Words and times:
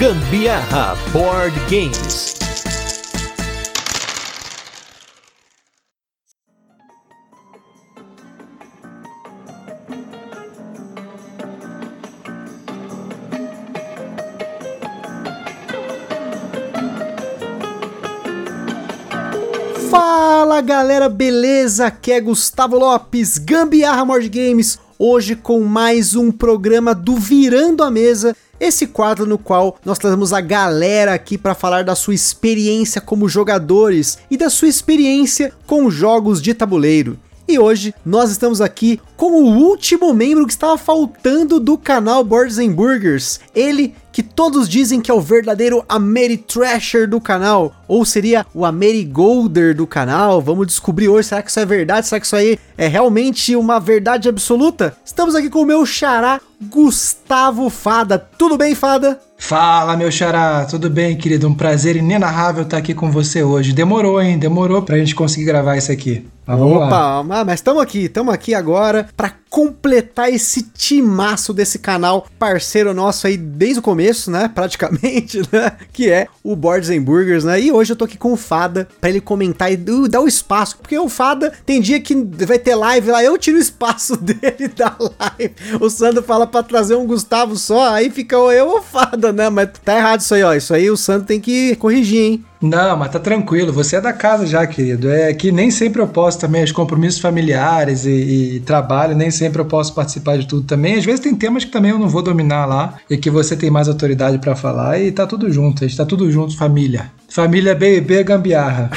Gambiarra 0.00 0.96
Board 1.12 1.54
Games. 1.68 2.34
Fala 19.90 20.62
galera, 20.62 21.10
beleza? 21.10 21.88
Aqui 21.88 22.12
é 22.12 22.20
Gustavo 22.22 22.78
Lopes, 22.78 23.36
Gambiarra 23.36 24.06
Board 24.06 24.30
Games, 24.30 24.78
hoje 24.98 25.36
com 25.36 25.60
mais 25.60 26.14
um 26.14 26.32
programa 26.32 26.94
do 26.94 27.16
Virando 27.16 27.84
a 27.84 27.90
Mesa, 27.90 28.34
esse 28.60 28.86
quadro 28.86 29.26
no 29.26 29.38
qual 29.38 29.78
nós 29.84 29.98
trazemos 29.98 30.32
a 30.32 30.40
galera 30.40 31.14
aqui 31.14 31.38
para 31.38 31.54
falar 31.54 31.82
da 31.82 31.94
sua 31.94 32.14
experiência 32.14 33.00
como 33.00 33.28
jogadores 33.28 34.18
e 34.30 34.36
da 34.36 34.50
sua 34.50 34.68
experiência 34.68 35.52
com 35.66 35.90
jogos 35.90 36.42
de 36.42 36.52
tabuleiro. 36.52 37.18
E 37.50 37.58
hoje 37.58 37.92
nós 38.06 38.30
estamos 38.30 38.60
aqui 38.60 39.00
com 39.16 39.42
o 39.42 39.56
último 39.58 40.14
membro 40.14 40.46
que 40.46 40.52
estava 40.52 40.78
faltando 40.78 41.58
do 41.58 41.76
canal 41.76 42.22
Boards 42.22 42.58
and 42.58 42.70
Burgers. 42.70 43.40
Ele 43.52 43.92
que 44.12 44.22
todos 44.22 44.68
dizem 44.68 45.00
que 45.00 45.10
é 45.10 45.14
o 45.14 45.20
verdadeiro 45.20 45.84
Ameritrasher 45.88 47.08
do 47.08 47.20
canal, 47.20 47.72
ou 47.88 48.04
seria 48.04 48.46
o 48.54 48.64
Amerigolder 48.64 49.74
do 49.74 49.84
canal. 49.84 50.40
Vamos 50.40 50.68
descobrir 50.68 51.08
hoje, 51.08 51.28
será 51.28 51.42
que 51.42 51.50
isso 51.50 51.58
é 51.58 51.66
verdade? 51.66 52.06
Será 52.06 52.20
que 52.20 52.26
isso 52.26 52.36
aí 52.36 52.56
é 52.78 52.86
realmente 52.86 53.56
uma 53.56 53.80
verdade 53.80 54.28
absoluta? 54.28 54.96
Estamos 55.04 55.34
aqui 55.34 55.50
com 55.50 55.62
o 55.62 55.66
meu 55.66 55.84
xará 55.84 56.40
Gustavo 56.62 57.68
Fada. 57.68 58.18
Tudo 58.18 58.56
bem, 58.56 58.74
Fada? 58.74 59.20
Fala, 59.38 59.96
meu 59.96 60.12
xará, 60.12 60.66
tudo 60.66 60.90
bem, 60.90 61.16
querido? 61.16 61.48
Um 61.48 61.54
prazer 61.54 61.96
inenarrável 61.96 62.62
estar 62.62 62.76
aqui 62.76 62.92
com 62.92 63.10
você 63.10 63.42
hoje. 63.42 63.72
Demorou, 63.72 64.20
hein? 64.20 64.38
Demorou 64.38 64.82
pra 64.82 64.98
gente 64.98 65.14
conseguir 65.14 65.46
gravar 65.46 65.76
isso 65.76 65.90
aqui. 65.90 66.28
Mas 66.50 66.60
Opa, 66.60 67.22
lá. 67.22 67.44
mas 67.44 67.54
estamos 67.54 67.80
aqui, 67.80 68.06
estamos 68.06 68.34
aqui 68.34 68.54
agora 68.54 69.08
para 69.16 69.32
completar 69.48 70.32
esse 70.32 70.62
timaço 70.62 71.52
desse 71.52 71.78
canal, 71.78 72.26
parceiro 72.38 72.92
nosso 72.92 73.26
aí 73.26 73.36
desde 73.36 73.78
o 73.78 73.82
começo, 73.82 74.30
né? 74.30 74.50
Praticamente, 74.54 75.42
né? 75.52 75.72
Que 75.92 76.10
é 76.10 76.26
o 76.42 76.56
Boards 76.56 76.90
and 76.90 77.02
Burgers, 77.02 77.44
né? 77.44 77.60
E 77.60 77.70
hoje 77.70 77.92
eu 77.92 77.96
tô 77.96 78.04
aqui 78.04 78.18
com 78.18 78.32
o 78.32 78.36
Fada 78.36 78.88
para 79.00 79.10
ele 79.10 79.20
comentar 79.20 79.72
e 79.72 79.76
dar 79.76 80.20
o 80.20 80.26
espaço, 80.26 80.78
porque 80.78 80.98
o 80.98 81.08
Fada 81.08 81.52
tem 81.64 81.80
dia 81.80 82.00
que 82.00 82.14
vai 82.14 82.58
ter 82.58 82.74
live 82.74 83.10
lá, 83.10 83.22
eu 83.22 83.38
tiro 83.38 83.56
o 83.56 83.60
espaço 83.60 84.16
dele 84.18 84.68
da 84.74 84.96
live. 84.98 85.54
O 85.80 85.88
Sandro 85.88 86.22
fala 86.22 86.46
para 86.46 86.64
trazer 86.64 86.96
um 86.96 87.06
Gustavo 87.06 87.56
só, 87.56 87.92
aí 87.92 88.10
fica 88.10 88.36
eu 88.36 88.66
ou 88.66 88.78
o 88.78 88.82
Fada, 88.82 89.32
né? 89.32 89.48
Mas 89.48 89.70
tá 89.84 89.96
errado 89.96 90.20
isso 90.20 90.34
aí, 90.34 90.42
ó. 90.42 90.52
Isso 90.52 90.74
aí 90.74 90.90
o 90.90 90.96
Sandro 90.96 91.26
tem 91.26 91.40
que 91.40 91.76
corrigir, 91.76 92.20
hein? 92.20 92.44
Não, 92.60 92.94
mas 92.94 93.10
tá 93.10 93.18
tranquilo, 93.18 93.72
você 93.72 93.96
é 93.96 94.00
da 94.00 94.12
casa 94.12 94.46
já, 94.46 94.66
querido. 94.66 95.10
É 95.10 95.32
que 95.32 95.50
nem 95.50 95.70
sempre 95.70 96.02
eu 96.02 96.06
posso 96.06 96.38
também, 96.38 96.62
os 96.62 96.72
compromissos 96.72 97.18
familiares 97.18 98.04
e, 98.04 98.56
e, 98.56 98.60
trabalho, 98.60 99.16
nem 99.16 99.30
sempre 99.30 99.62
eu 99.62 99.64
posso 99.64 99.94
participar 99.94 100.36
de 100.36 100.46
tudo 100.46 100.66
também. 100.66 100.94
Às 100.96 101.04
vezes 101.04 101.20
tem 101.20 101.34
temas 101.34 101.64
que 101.64 101.70
também 101.70 101.90
eu 101.90 101.98
não 101.98 102.08
vou 102.08 102.22
dominar 102.22 102.66
lá 102.66 102.98
e 103.08 103.16
que 103.16 103.30
você 103.30 103.56
tem 103.56 103.70
mais 103.70 103.88
autoridade 103.88 104.38
para 104.38 104.54
falar 104.54 105.00
e 105.00 105.10
tá 105.10 105.26
tudo 105.26 105.50
junto, 105.50 105.84
a 105.84 105.86
gente 105.86 105.96
tá 105.96 106.04
tudo 106.04 106.30
junto, 106.30 106.56
família. 106.56 107.10
Família 107.30 107.76
BB 107.76 108.24
Gambiarra. 108.24 108.90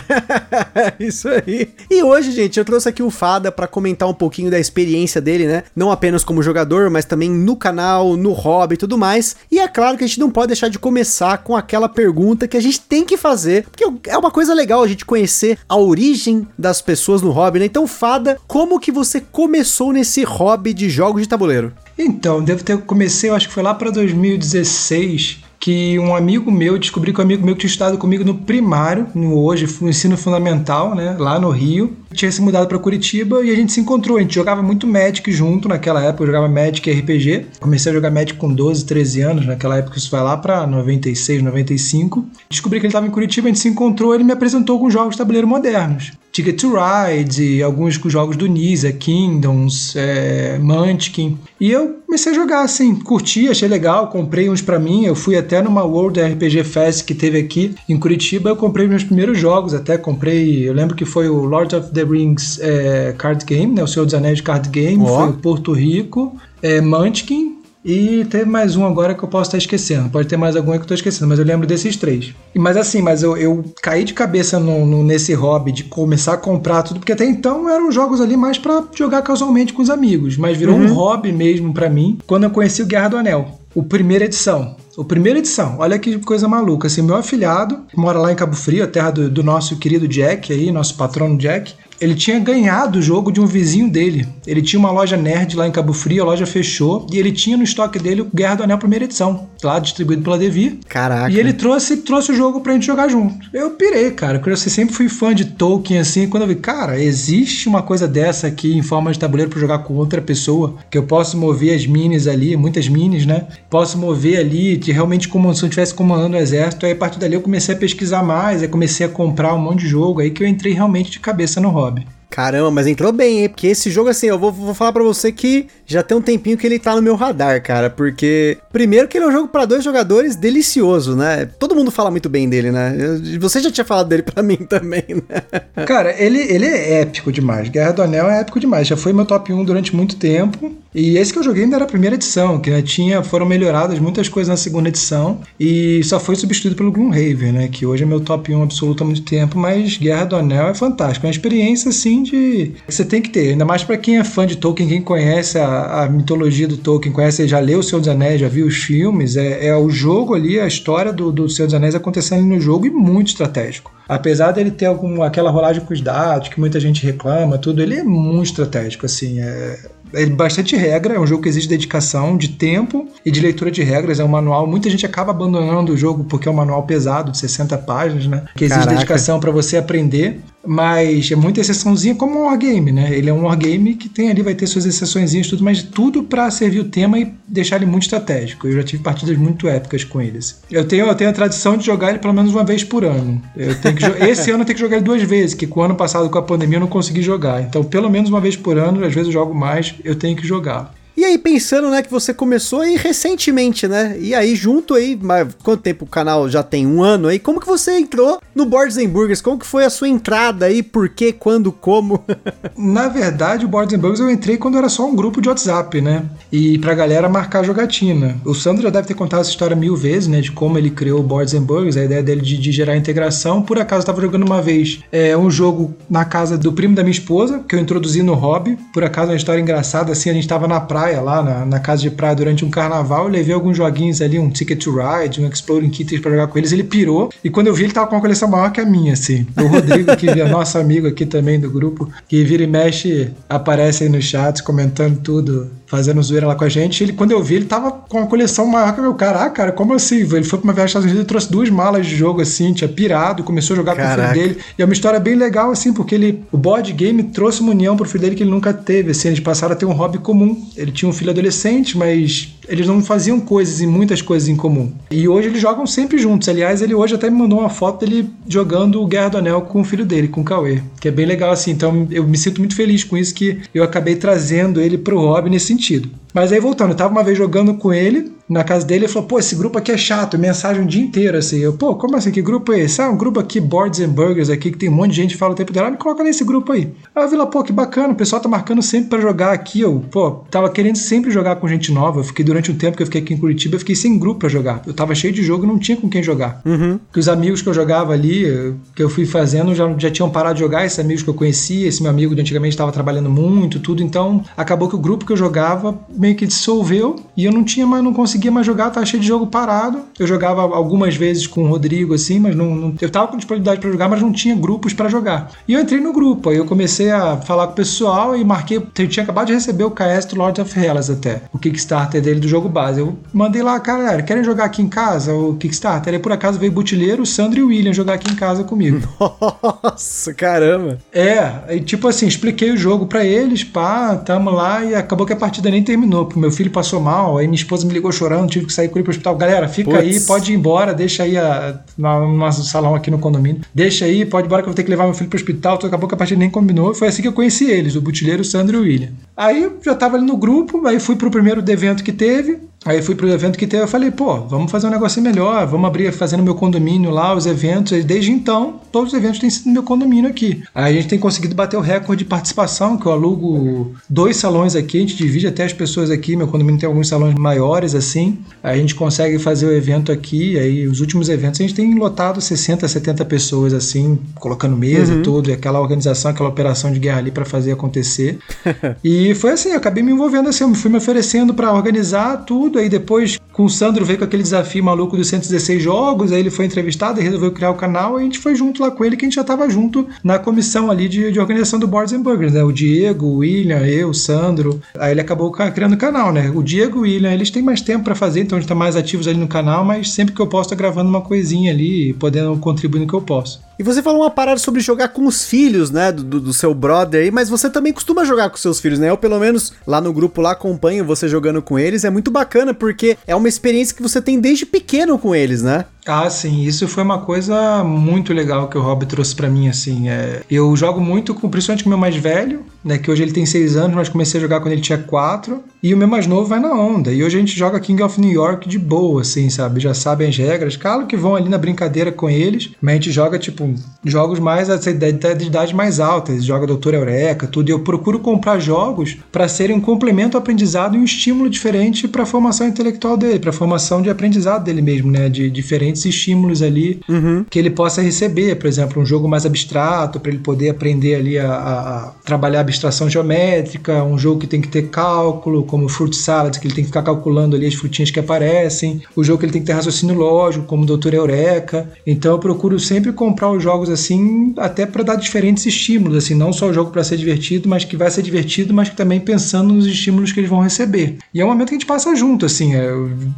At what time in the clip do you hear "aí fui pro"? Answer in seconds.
350.86-351.32, 352.86-353.30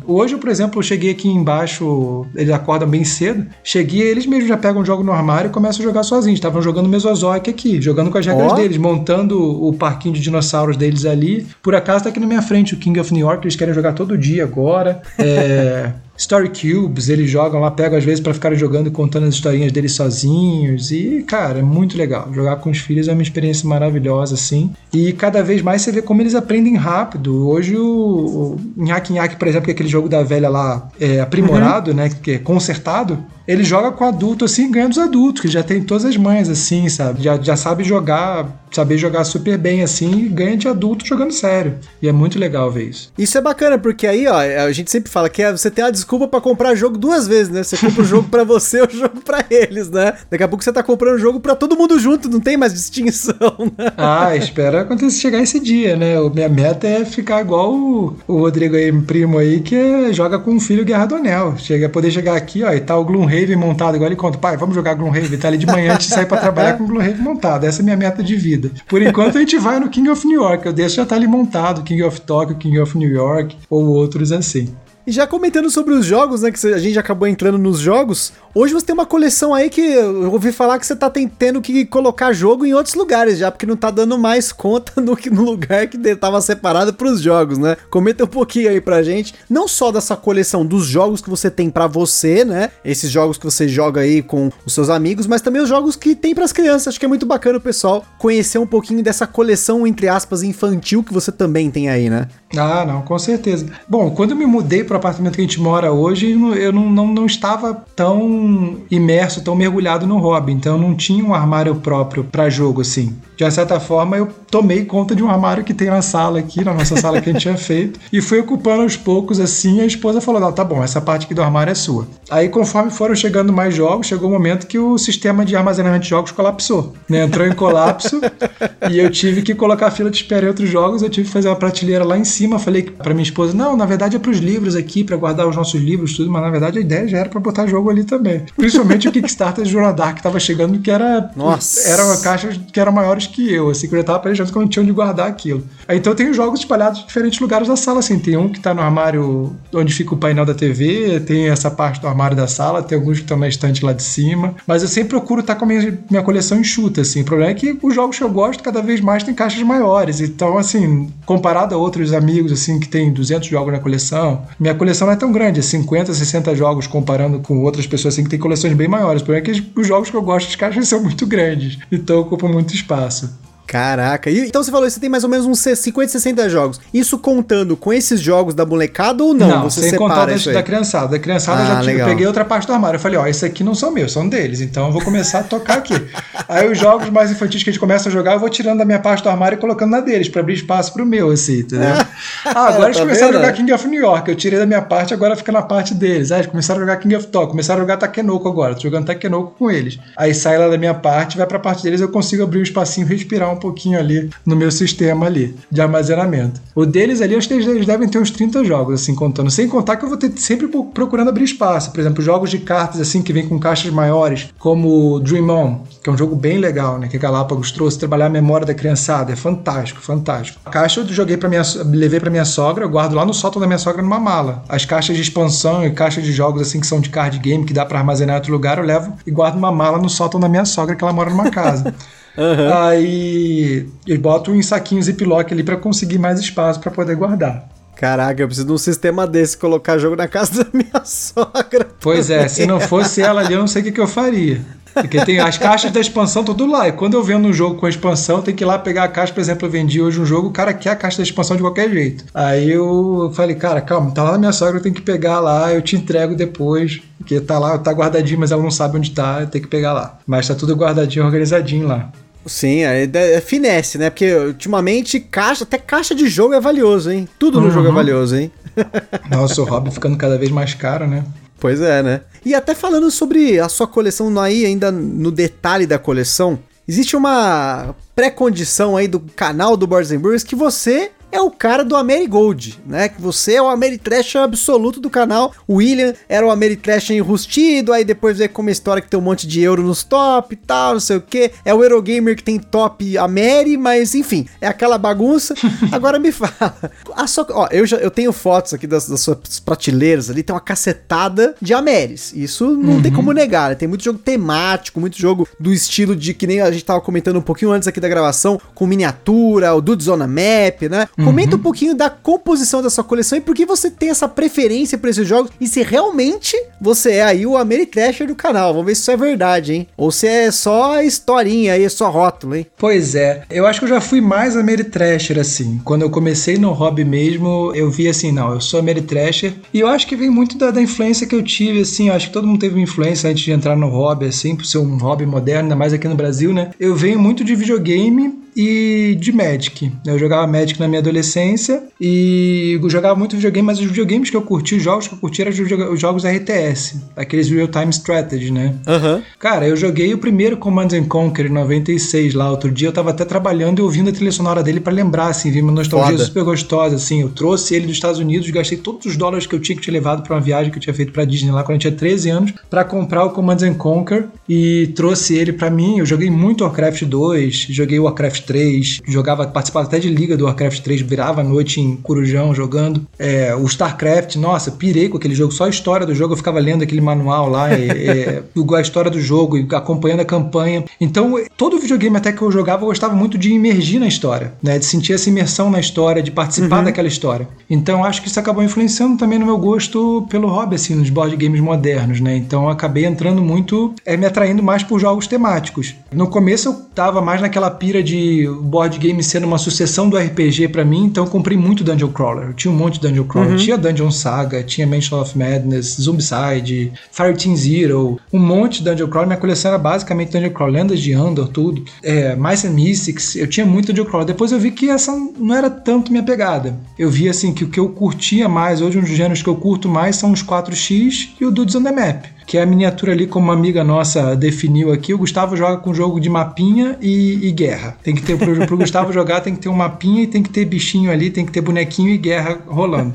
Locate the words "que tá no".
148.49-148.81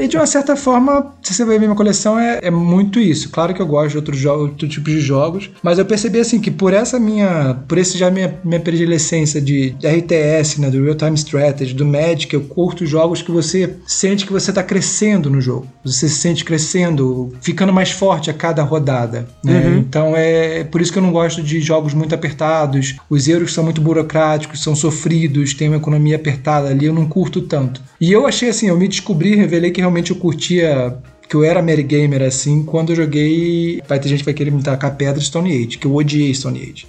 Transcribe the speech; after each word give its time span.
e 0.00 0.06
de 0.06 0.16
uma 0.16 0.26
certa 0.26 0.56
forma, 0.56 1.14
se 1.22 1.34
você 1.34 1.44
ver 1.44 1.58
minha 1.58 1.74
coleção, 1.74 2.18
é, 2.18 2.40
é 2.42 2.50
muito 2.50 3.00
isso. 3.00 3.30
Claro 3.30 3.54
que 3.54 3.62
eu 3.62 3.66
gosto 3.66 3.90
de 3.90 3.96
outros 3.96 4.24
outro 4.24 4.68
tipo 4.68 4.90
de 4.90 5.00
jogos, 5.00 5.50
mas 5.62 5.78
eu 5.78 5.84
percebi 5.84 6.18
assim 6.18 6.40
que 6.40 6.50
por 6.50 6.72
essa 6.72 6.98
minha, 6.98 7.56
por 7.68 7.78
esse 7.78 7.96
já 7.96 8.10
minha, 8.10 8.38
minha 8.44 8.60
predilecência 8.60 9.40
de, 9.40 9.70
de 9.70 9.86
RTS, 9.86 10.60
né, 10.60 10.70
do 10.70 10.82
Real 10.82 10.94
Time 10.94 11.14
Strategy, 11.14 11.74
do 11.74 11.84
Magic, 11.84 12.32
eu 12.32 12.42
curto 12.42 12.86
jogos 12.86 13.22
que 13.22 13.30
você 13.30 13.76
sente 13.86 14.26
que 14.26 14.32
você 14.32 14.50
está 14.50 14.62
crescendo 14.62 15.30
no 15.30 15.40
jogo. 15.40 15.66
Você 15.84 16.08
se 16.08 16.16
sente 16.16 16.44
crescendo, 16.44 17.32
ficando 17.40 17.72
mais 17.72 17.90
forte 17.90 18.30
cada 18.34 18.62
rodada. 18.62 19.26
Né? 19.42 19.66
Uhum. 19.66 19.78
Então 19.78 20.12
é 20.16 20.64
por 20.64 20.80
isso 20.80 20.92
que 20.92 20.98
eu 20.98 21.02
não 21.02 21.12
gosto 21.12 21.42
de 21.42 21.60
jogos 21.60 21.94
muito 21.94 22.14
apertados. 22.14 22.96
Os 23.08 23.28
euros 23.28 23.52
são 23.52 23.64
muito 23.64 23.80
burocráticos, 23.80 24.62
são 24.62 24.74
sofridos, 24.76 25.54
tem 25.54 25.68
uma 25.68 25.76
economia 25.76 26.16
apertada 26.16 26.68
ali, 26.68 26.86
eu 26.86 26.94
não 26.94 27.06
curto 27.06 27.42
tanto. 27.42 27.80
E 28.00 28.12
eu 28.12 28.26
achei 28.26 28.48
assim, 28.48 28.68
eu 28.68 28.76
me 28.76 28.88
descobri, 28.88 29.34
revelei 29.34 29.70
que 29.70 29.80
realmente 29.80 30.10
eu 30.10 30.16
curtia 30.16 30.96
que 31.28 31.34
eu 31.34 31.44
era 31.44 31.62
Mary 31.62 31.82
Gamer 31.82 32.22
assim 32.22 32.62
quando 32.62 32.90
eu 32.90 32.96
joguei. 32.96 33.82
Vai 33.88 33.98
ter 33.98 34.08
gente 34.08 34.20
que 34.20 34.24
vai 34.24 34.34
querer 34.34 34.50
me 34.50 34.62
tacar 34.62 34.96
pedra 34.96 35.20
Stone 35.20 35.50
Age, 35.50 35.78
que 35.78 35.86
eu 35.86 35.94
odiei 35.94 36.34
Stone 36.34 36.60
Age. 36.60 36.86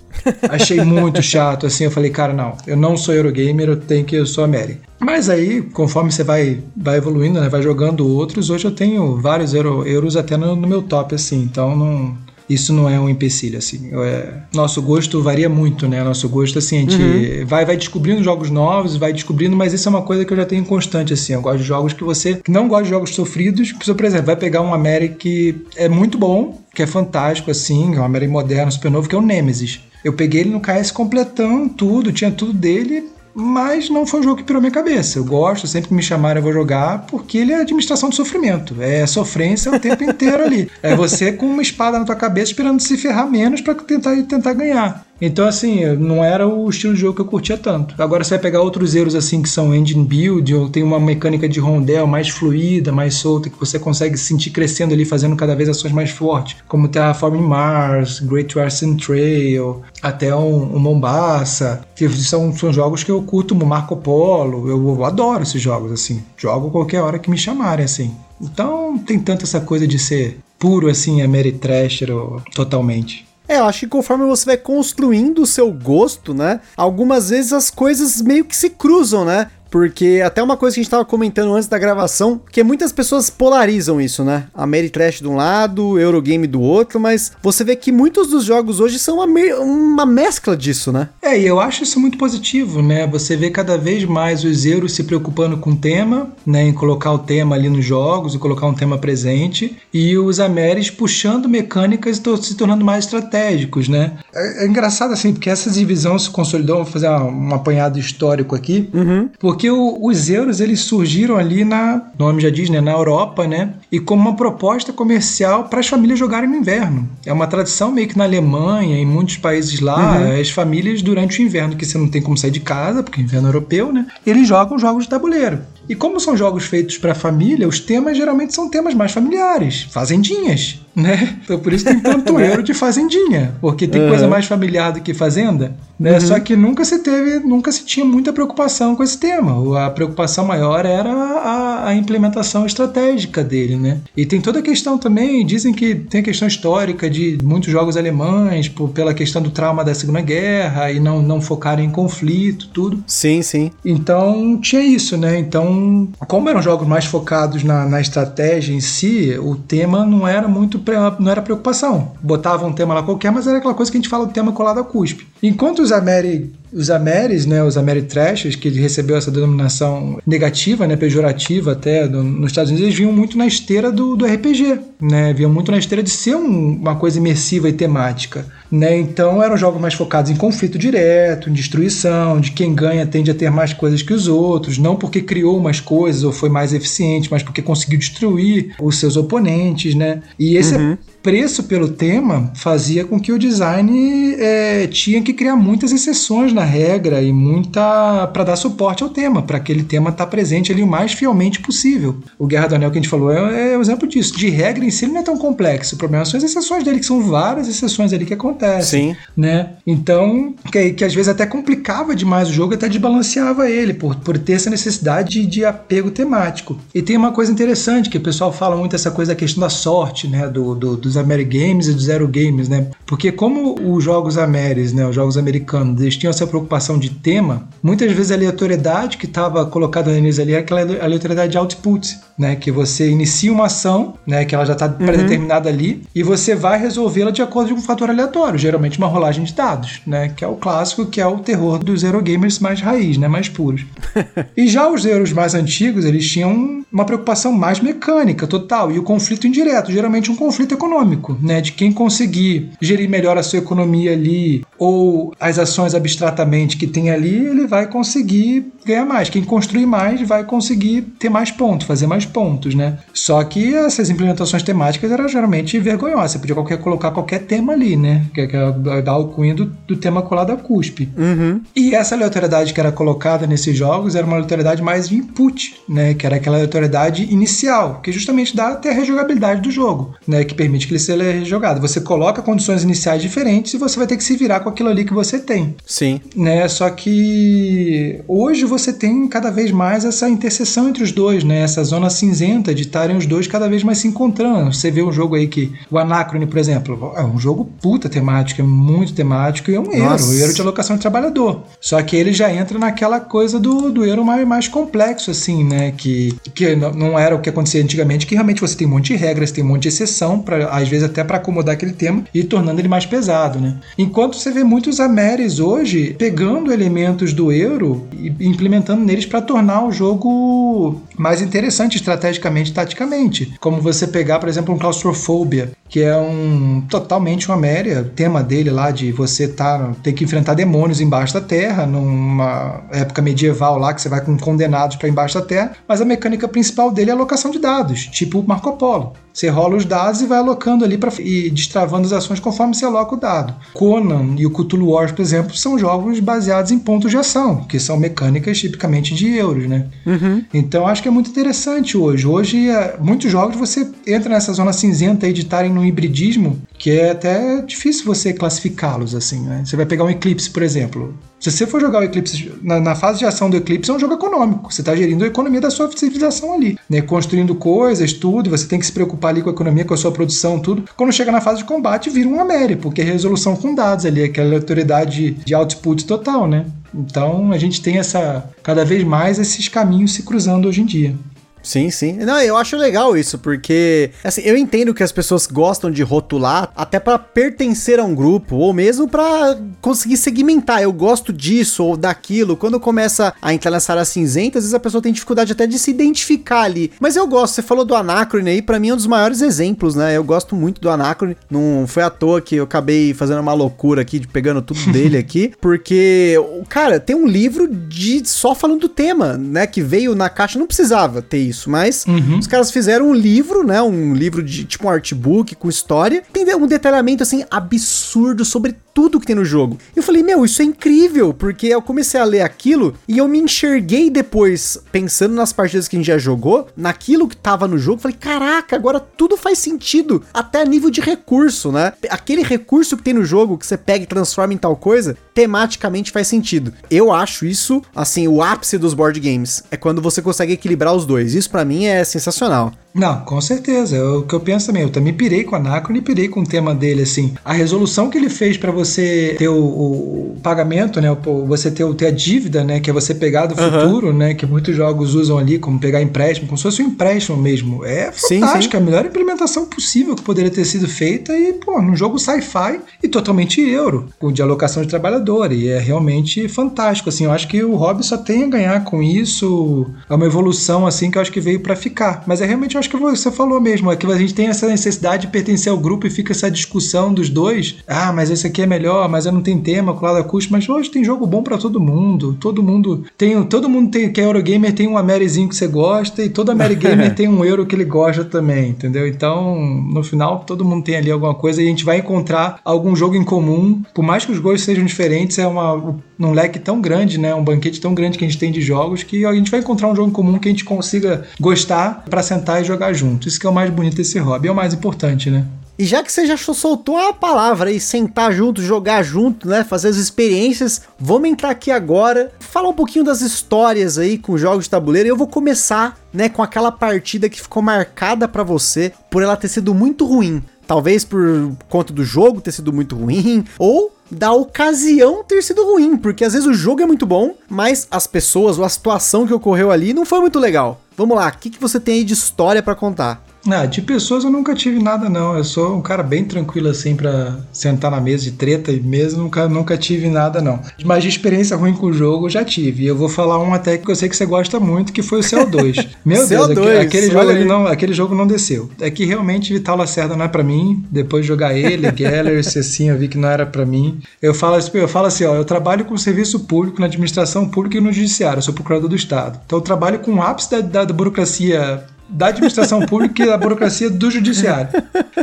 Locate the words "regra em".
204.50-204.92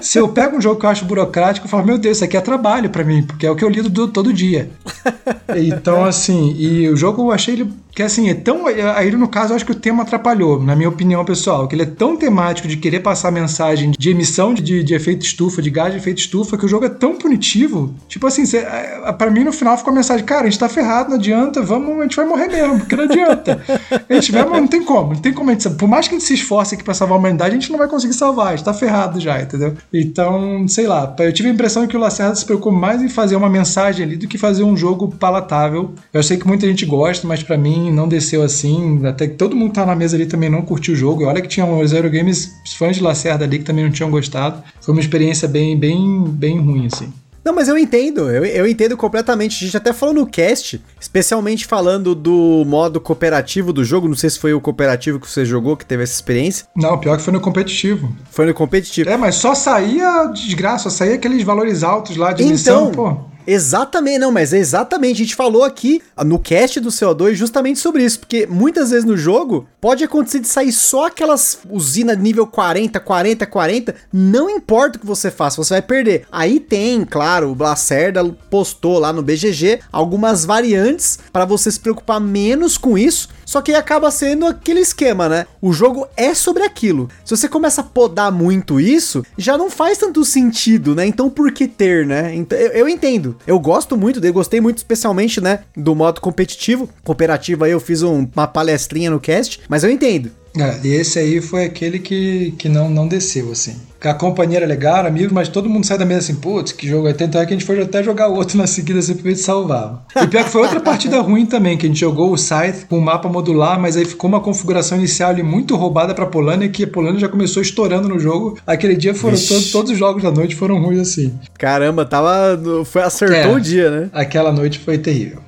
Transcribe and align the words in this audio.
Se 0.01 0.19
eu 0.19 0.29
pego 0.29 0.57
um 0.57 0.61
jogo 0.61 0.81
que 0.81 0.87
eu 0.87 0.91
acho 0.91 1.05
burocrático, 1.05 1.67
eu 1.67 1.71
falo, 1.71 1.87
meu 1.87 1.99
Deus, 1.99 2.19
isso 2.19 2.25
aqui 2.25 2.37
é 2.37 2.41
trabalho 2.41 2.91
para 2.91 3.05
mim, 3.05 3.23
porque 3.23 3.47
é 3.47 3.51
o 3.51 3.57
que 3.57 3.65
eu 3.65 3.69
lido 3.69 3.89
do, 3.89 4.09
todo 4.09 4.33
dia. 4.33 4.71
Então, 5.55 6.05
assim, 6.05 6.55
e 6.59 6.89
o 6.89 6.97
jogo 6.97 7.23
eu 7.23 7.33
achei 7.33 7.55
ele 7.55 7.73
que 7.95 8.03
assim, 8.03 8.31
é 8.31 8.35
tão. 8.35 8.67
Aí 8.67 9.11
no 9.13 9.29
caso, 9.29 9.53
eu 9.53 9.57
acho 9.57 9.67
que 9.67 9.73
o 9.73 9.77
tema 9.77 10.03
atrapalhou, 10.03 10.63
na 10.63 10.75
minha 10.75 10.89
opinião 10.89 11.25
pessoal, 11.25 11.69
que 11.69 11.75
ele 11.75 11.83
é 11.83 11.87
tão 11.87 12.17
temático 12.17 12.67
de 12.67 12.77
querer 12.77 13.01
passar 13.01 13.31
mensagem 13.31 13.93
de 13.97 14.11
emissão 14.11 14.55
de, 14.55 14.83
de 14.83 14.95
efeito 14.95 15.25
estufa, 15.25 15.61
de 15.61 15.71
gás 15.71 15.93
de 15.93 15.99
efeito 15.99 16.19
estufa, 16.19 16.57
que 16.57 16.65
o 16.65 16.69
jogo 16.69 16.87
é 16.87 16.89
tão 16.89 17.15
punitivo. 17.17 17.95
Tipo 18.09 18.27
assim, 18.27 18.45
é, 18.57 19.13
para 19.13 19.31
mim 19.31 19.45
no 19.45 19.53
final 19.53 19.77
ficou 19.77 19.93
a 19.93 19.95
mensagem, 19.95 20.25
cara, 20.25 20.47
a 20.47 20.51
gente 20.51 20.59
tá 20.59 20.69
ferrado, 20.69 21.11
não 21.11 21.17
adianta, 21.17 21.61
vamos, 21.63 21.99
a 21.99 22.03
gente 22.03 22.17
vai 22.17 22.25
morrer 22.25 22.49
mesmo, 22.49 22.79
porque 22.81 22.97
não 22.97 23.05
adianta. 23.05 23.63
A 24.09 24.15
gente 24.15 24.33
vai, 24.33 24.45
não 24.45 24.67
tem 24.67 24.83
como, 24.83 25.15
não 25.15 25.21
tem 25.21 25.33
como 25.33 25.51
a 25.51 25.53
gente. 25.53 25.69
Por 25.71 25.89
mais 25.89 26.07
que 26.07 26.15
a 26.15 26.19
gente 26.19 26.27
se 26.27 26.35
esforce 26.35 26.75
aqui 26.75 26.85
pra 26.85 26.93
salvar 26.93 27.17
a 27.17 27.19
humanidade, 27.19 27.51
a 27.51 27.59
gente 27.59 27.71
não 27.71 27.79
vai 27.79 27.89
conseguir 27.89 28.13
salvar, 28.13 28.49
a 28.49 28.51
gente 28.57 28.65
tá 28.65 28.75
ferrado 28.75 29.19
já, 29.21 29.41
entendeu? 29.41 29.75
Então, 29.93 30.67
sei 30.69 30.87
lá, 30.87 31.15
eu 31.19 31.33
tive 31.33 31.49
a 31.49 31.53
impressão 31.53 31.87
que 31.87 31.97
o 31.97 32.01
Lacerda 32.01 32.35
se 32.35 32.45
preocupa 32.45 32.77
mais 32.77 33.03
em 33.03 33.09
fazer 33.09 33.37
uma 33.37 33.49
mensagem 33.49 34.05
ali 34.05 34.17
do 34.17 34.27
que 34.27 34.39
fazer 34.39 34.65
um 34.65 34.77
jogo 34.77 35.09
palatável. 35.09 35.93
Eu 36.13 36.23
sei 36.23 36.37
que 36.37 36.47
muita 36.47 36.67
gente 36.67 36.85
gosta, 36.85 37.27
mas 37.27 37.43
para 37.43 37.57
mim 37.57 37.82
não 37.91 38.09
desceu 38.09 38.43
assim. 38.43 39.05
Até 39.07 39.27
que 39.27 39.35
todo 39.35 39.57
mundo 39.57 39.71
que 39.71 39.75
tá 39.77 39.87
na 39.87 39.97
mesa 39.97 40.17
ali 40.17 40.27
também 40.27 40.51
não 40.51 40.63
curtiu 40.63 40.95
o 40.95 40.97
jogo. 40.97 41.25
Olha 41.25 41.41
que 41.41 41.49
tinha 41.49 41.67
os 41.67 41.93
Eurogames 41.93 42.53
fãs 42.77 42.97
de 42.97 43.03
Lacerda 43.03 43.45
ali 43.45 43.59
que 43.59 43.65
também 43.65 43.85
não 43.85 43.91
tinham 43.91 44.11
gostado. 44.11 44.63
Foi 44.81 44.95
uma 44.95 45.01
experiência 45.01 45.49
bem, 45.49 45.79
bem, 45.79 46.25
bem 46.25 46.59
ruim, 46.59 46.87
assim. 46.87 47.13
Não, 47.45 47.53
mas 47.53 47.67
eu 47.67 47.77
entendo, 47.77 48.31
eu, 48.31 48.45
eu 48.45 48.69
entendo 48.69 48.97
completamente. 48.97 49.57
A 49.57 49.67
gente 49.67 49.77
até 49.77 49.93
falou 49.93 50.15
no 50.15 50.27
cast, 50.27 50.81
especialmente 51.01 51.67
falando 51.67 52.15
do 52.15 52.63
modo 52.65 53.01
cooperativo 53.01 53.73
do 53.73 53.85
jogo. 53.85 54.07
Não 54.07 54.15
sei 54.15 54.31
se 54.31 54.39
foi 54.39 54.55
o 54.55 54.61
cooperativo 54.61 55.19
que 55.19 55.29
você 55.29 55.45
jogou 55.45 55.77
que 55.77 55.85
teve 55.85 56.05
essa 56.05 56.15
experiência. 56.15 56.67
Não, 56.77 56.97
pior 56.99 57.17
que 57.17 57.23
foi 57.25 57.33
no 57.33 57.41
competitivo. 57.41 58.15
Foi 58.31 58.47
no 58.47 58.55
competitivo. 58.55 59.11
É, 59.11 59.17
mas 59.17 59.35
só 59.35 59.55
saía 59.55 60.27
desgraça, 60.27 60.85
só 60.85 60.91
saía 60.91 61.15
aqueles 61.15 61.43
valores 61.43 61.83
altos 61.83 62.17
lá 62.17 62.33
de 62.33 62.45
então, 62.45 62.53
missão, 62.53 62.93
pô. 62.93 63.32
Exatamente, 63.47 64.19
não, 64.19 64.33
mas 64.33 64.53
é 64.53 64.59
exatamente. 64.59 65.17
A 65.23 65.25
gente 65.25 65.35
falou 65.35 65.65
aqui 65.65 66.03
no 66.25 66.39
cast 66.39 66.81
do 66.81 66.89
CO2 66.89 67.35
justamente 67.35 67.79
sobre 67.79 68.05
isso, 68.05 68.21
porque 68.21 68.47
muitas 68.47 68.91
vezes 68.91 69.05
no 69.05 69.17
jogo 69.17 69.67
pode 69.81 70.05
acontecer 70.05 70.41
de 70.41 70.49
sair 70.49 70.73
só 70.73 71.07
aquelas 71.07 71.59
usinas 71.69 72.19
nível 72.19 72.47
40, 72.47 73.01
40, 73.01 73.47
40, 73.47 73.95
não 74.13 74.49
importa 74.49 74.97
o 74.97 75.01
que 75.01 75.07
você 75.07 75.31
faça, 75.31 75.63
você 75.63 75.75
vai 75.75 75.83
perder. 75.83 76.25
Aí 76.31 76.61
tem, 76.61 77.05
claro, 77.05 77.51
o 77.51 77.55
Blacerda 77.55 78.25
postou 78.51 78.99
lá 78.99 79.13
no 79.13 79.23
BGG 79.23 79.81
algumas 79.91 80.45
variantes 80.45 81.19
para 81.33 81.45
você 81.45 81.71
se 81.71 81.81
preocupar 81.81 82.21
menos 82.21 82.79
com 82.79 82.97
isso 82.97 83.29
só 83.53 83.61
que 83.61 83.75
acaba 83.75 84.11
sendo 84.11 84.47
aquele 84.47 84.81
esquema, 84.81 85.29
né? 85.29 85.47
O 85.61 85.75
jogo 85.75 86.09
é 86.17 86.33
sobre 86.33 86.63
aquilo. 86.63 87.11
Se 87.23 87.37
você 87.37 87.47
começa 87.47 87.83
a 87.83 87.85
podar 87.85 88.33
muito 88.33 88.81
isso, 88.81 89.23
já 89.37 89.59
não 89.59 89.69
faz 89.69 89.99
tanto 89.99 90.25
sentido, 90.25 90.95
né? 90.95 91.05
Então 91.05 91.29
por 91.29 91.53
que 91.53 91.69
ter, 91.69 92.07
né? 92.07 92.35
Então, 92.35 92.59
eu, 92.59 92.71
eu 92.71 92.89
entendo. 92.89 93.37
Eu 93.47 93.61
gosto 93.61 93.95
muito 93.95 94.25
eu 94.25 94.33
gostei 94.33 94.59
muito 94.59 94.79
especialmente, 94.79 95.39
né, 95.39 95.65
do 95.77 95.95
modo 95.95 96.19
competitivo. 96.19 96.89
Cooperativo 97.05 97.65
aí 97.65 97.73
eu 97.73 97.81
fiz 97.81 98.03
um, 98.03 98.27
uma 98.35 98.47
palestrinha 98.47 99.11
no 99.11 99.21
cast, 99.21 99.61
mas 99.69 99.85
eu 99.85 99.91
entendo. 99.91 100.31
É, 100.57 100.87
e 100.87 100.93
esse 100.95 101.19
aí 101.19 101.41
foi 101.41 101.65
aquele 101.65 101.99
que, 101.99 102.53
que 102.59 102.69
não, 102.69 102.91
não 102.91 103.09
desceu, 103.09 103.51
assim. 103.53 103.77
A 104.03 104.13
companhia 104.13 104.59
era 104.59 104.67
legal, 104.67 105.07
amigos, 105.07 105.33
mas 105.33 105.49
todo 105.49 105.69
mundo 105.71 105.87
sai 105.87 105.97
da 105.97 106.05
mesa 106.05 106.19
assim, 106.21 106.35
putz, 106.35 106.73
que 106.73 106.89
jogo 106.89 107.07
é. 107.09 107.13
Tanto 107.13 107.39
é 107.39 107.47
que 107.47 107.55
a 107.55 107.57
gente 107.57 107.65
foi 107.65 107.81
até 107.81 108.03
jogar 108.03 108.27
outro 108.27 108.59
na 108.59 108.67
seguida, 108.67 109.01
simplesmente 109.01 109.39
salvar. 109.41 110.05
E 110.21 110.27
pior 110.27 110.45
que 110.45 110.51
foi 110.51 110.63
outra 110.63 110.81
partida 110.81 111.21
ruim 111.21 111.47
também, 111.47 111.79
que 111.79 111.87
a 111.87 111.89
gente 111.89 112.01
jogou 112.01 112.33
o 112.33 112.37
Scythe 112.37 112.85
com 112.89 112.99
um 112.99 113.01
mapa 113.01 113.29
modular, 113.29 113.81
mas 113.81 113.97
aí 113.97 114.05
ficou 114.05 114.29
uma 114.29 114.41
configuração 114.41 114.99
inicial 114.99 115.31
ali 115.31 115.43
muito 115.43 115.77
roubada 115.77 116.15
pra 116.15 116.27
Polônia, 116.27 116.69
que 116.69 116.83
a 116.85 116.89
Polônia 116.89 117.21
já 117.21 117.29
começou 117.29 117.63
estourando 117.63 118.09
no 118.09 118.19
jogo. 118.19 118.59
Aquele 118.67 118.97
dia 118.97 119.15
foram 119.15 119.37
todos, 119.37 119.71
todos 119.71 119.93
os 119.93 119.99
jogos 119.99 120.23
da 120.23 120.31
noite 120.33 120.57
foram 120.57 120.83
ruins 120.83 120.99
assim. 121.01 121.33
Caramba, 121.57 122.05
tava. 122.05 122.61
Foi, 122.85 123.03
acertou 123.03 123.37
É. 123.37 123.55
o 123.55 123.61
dia, 123.61 123.89
né? 123.91 124.11
Aquela 124.13 124.51
noite 124.53 124.81
foi 124.81 124.99
terrível. 124.99 125.39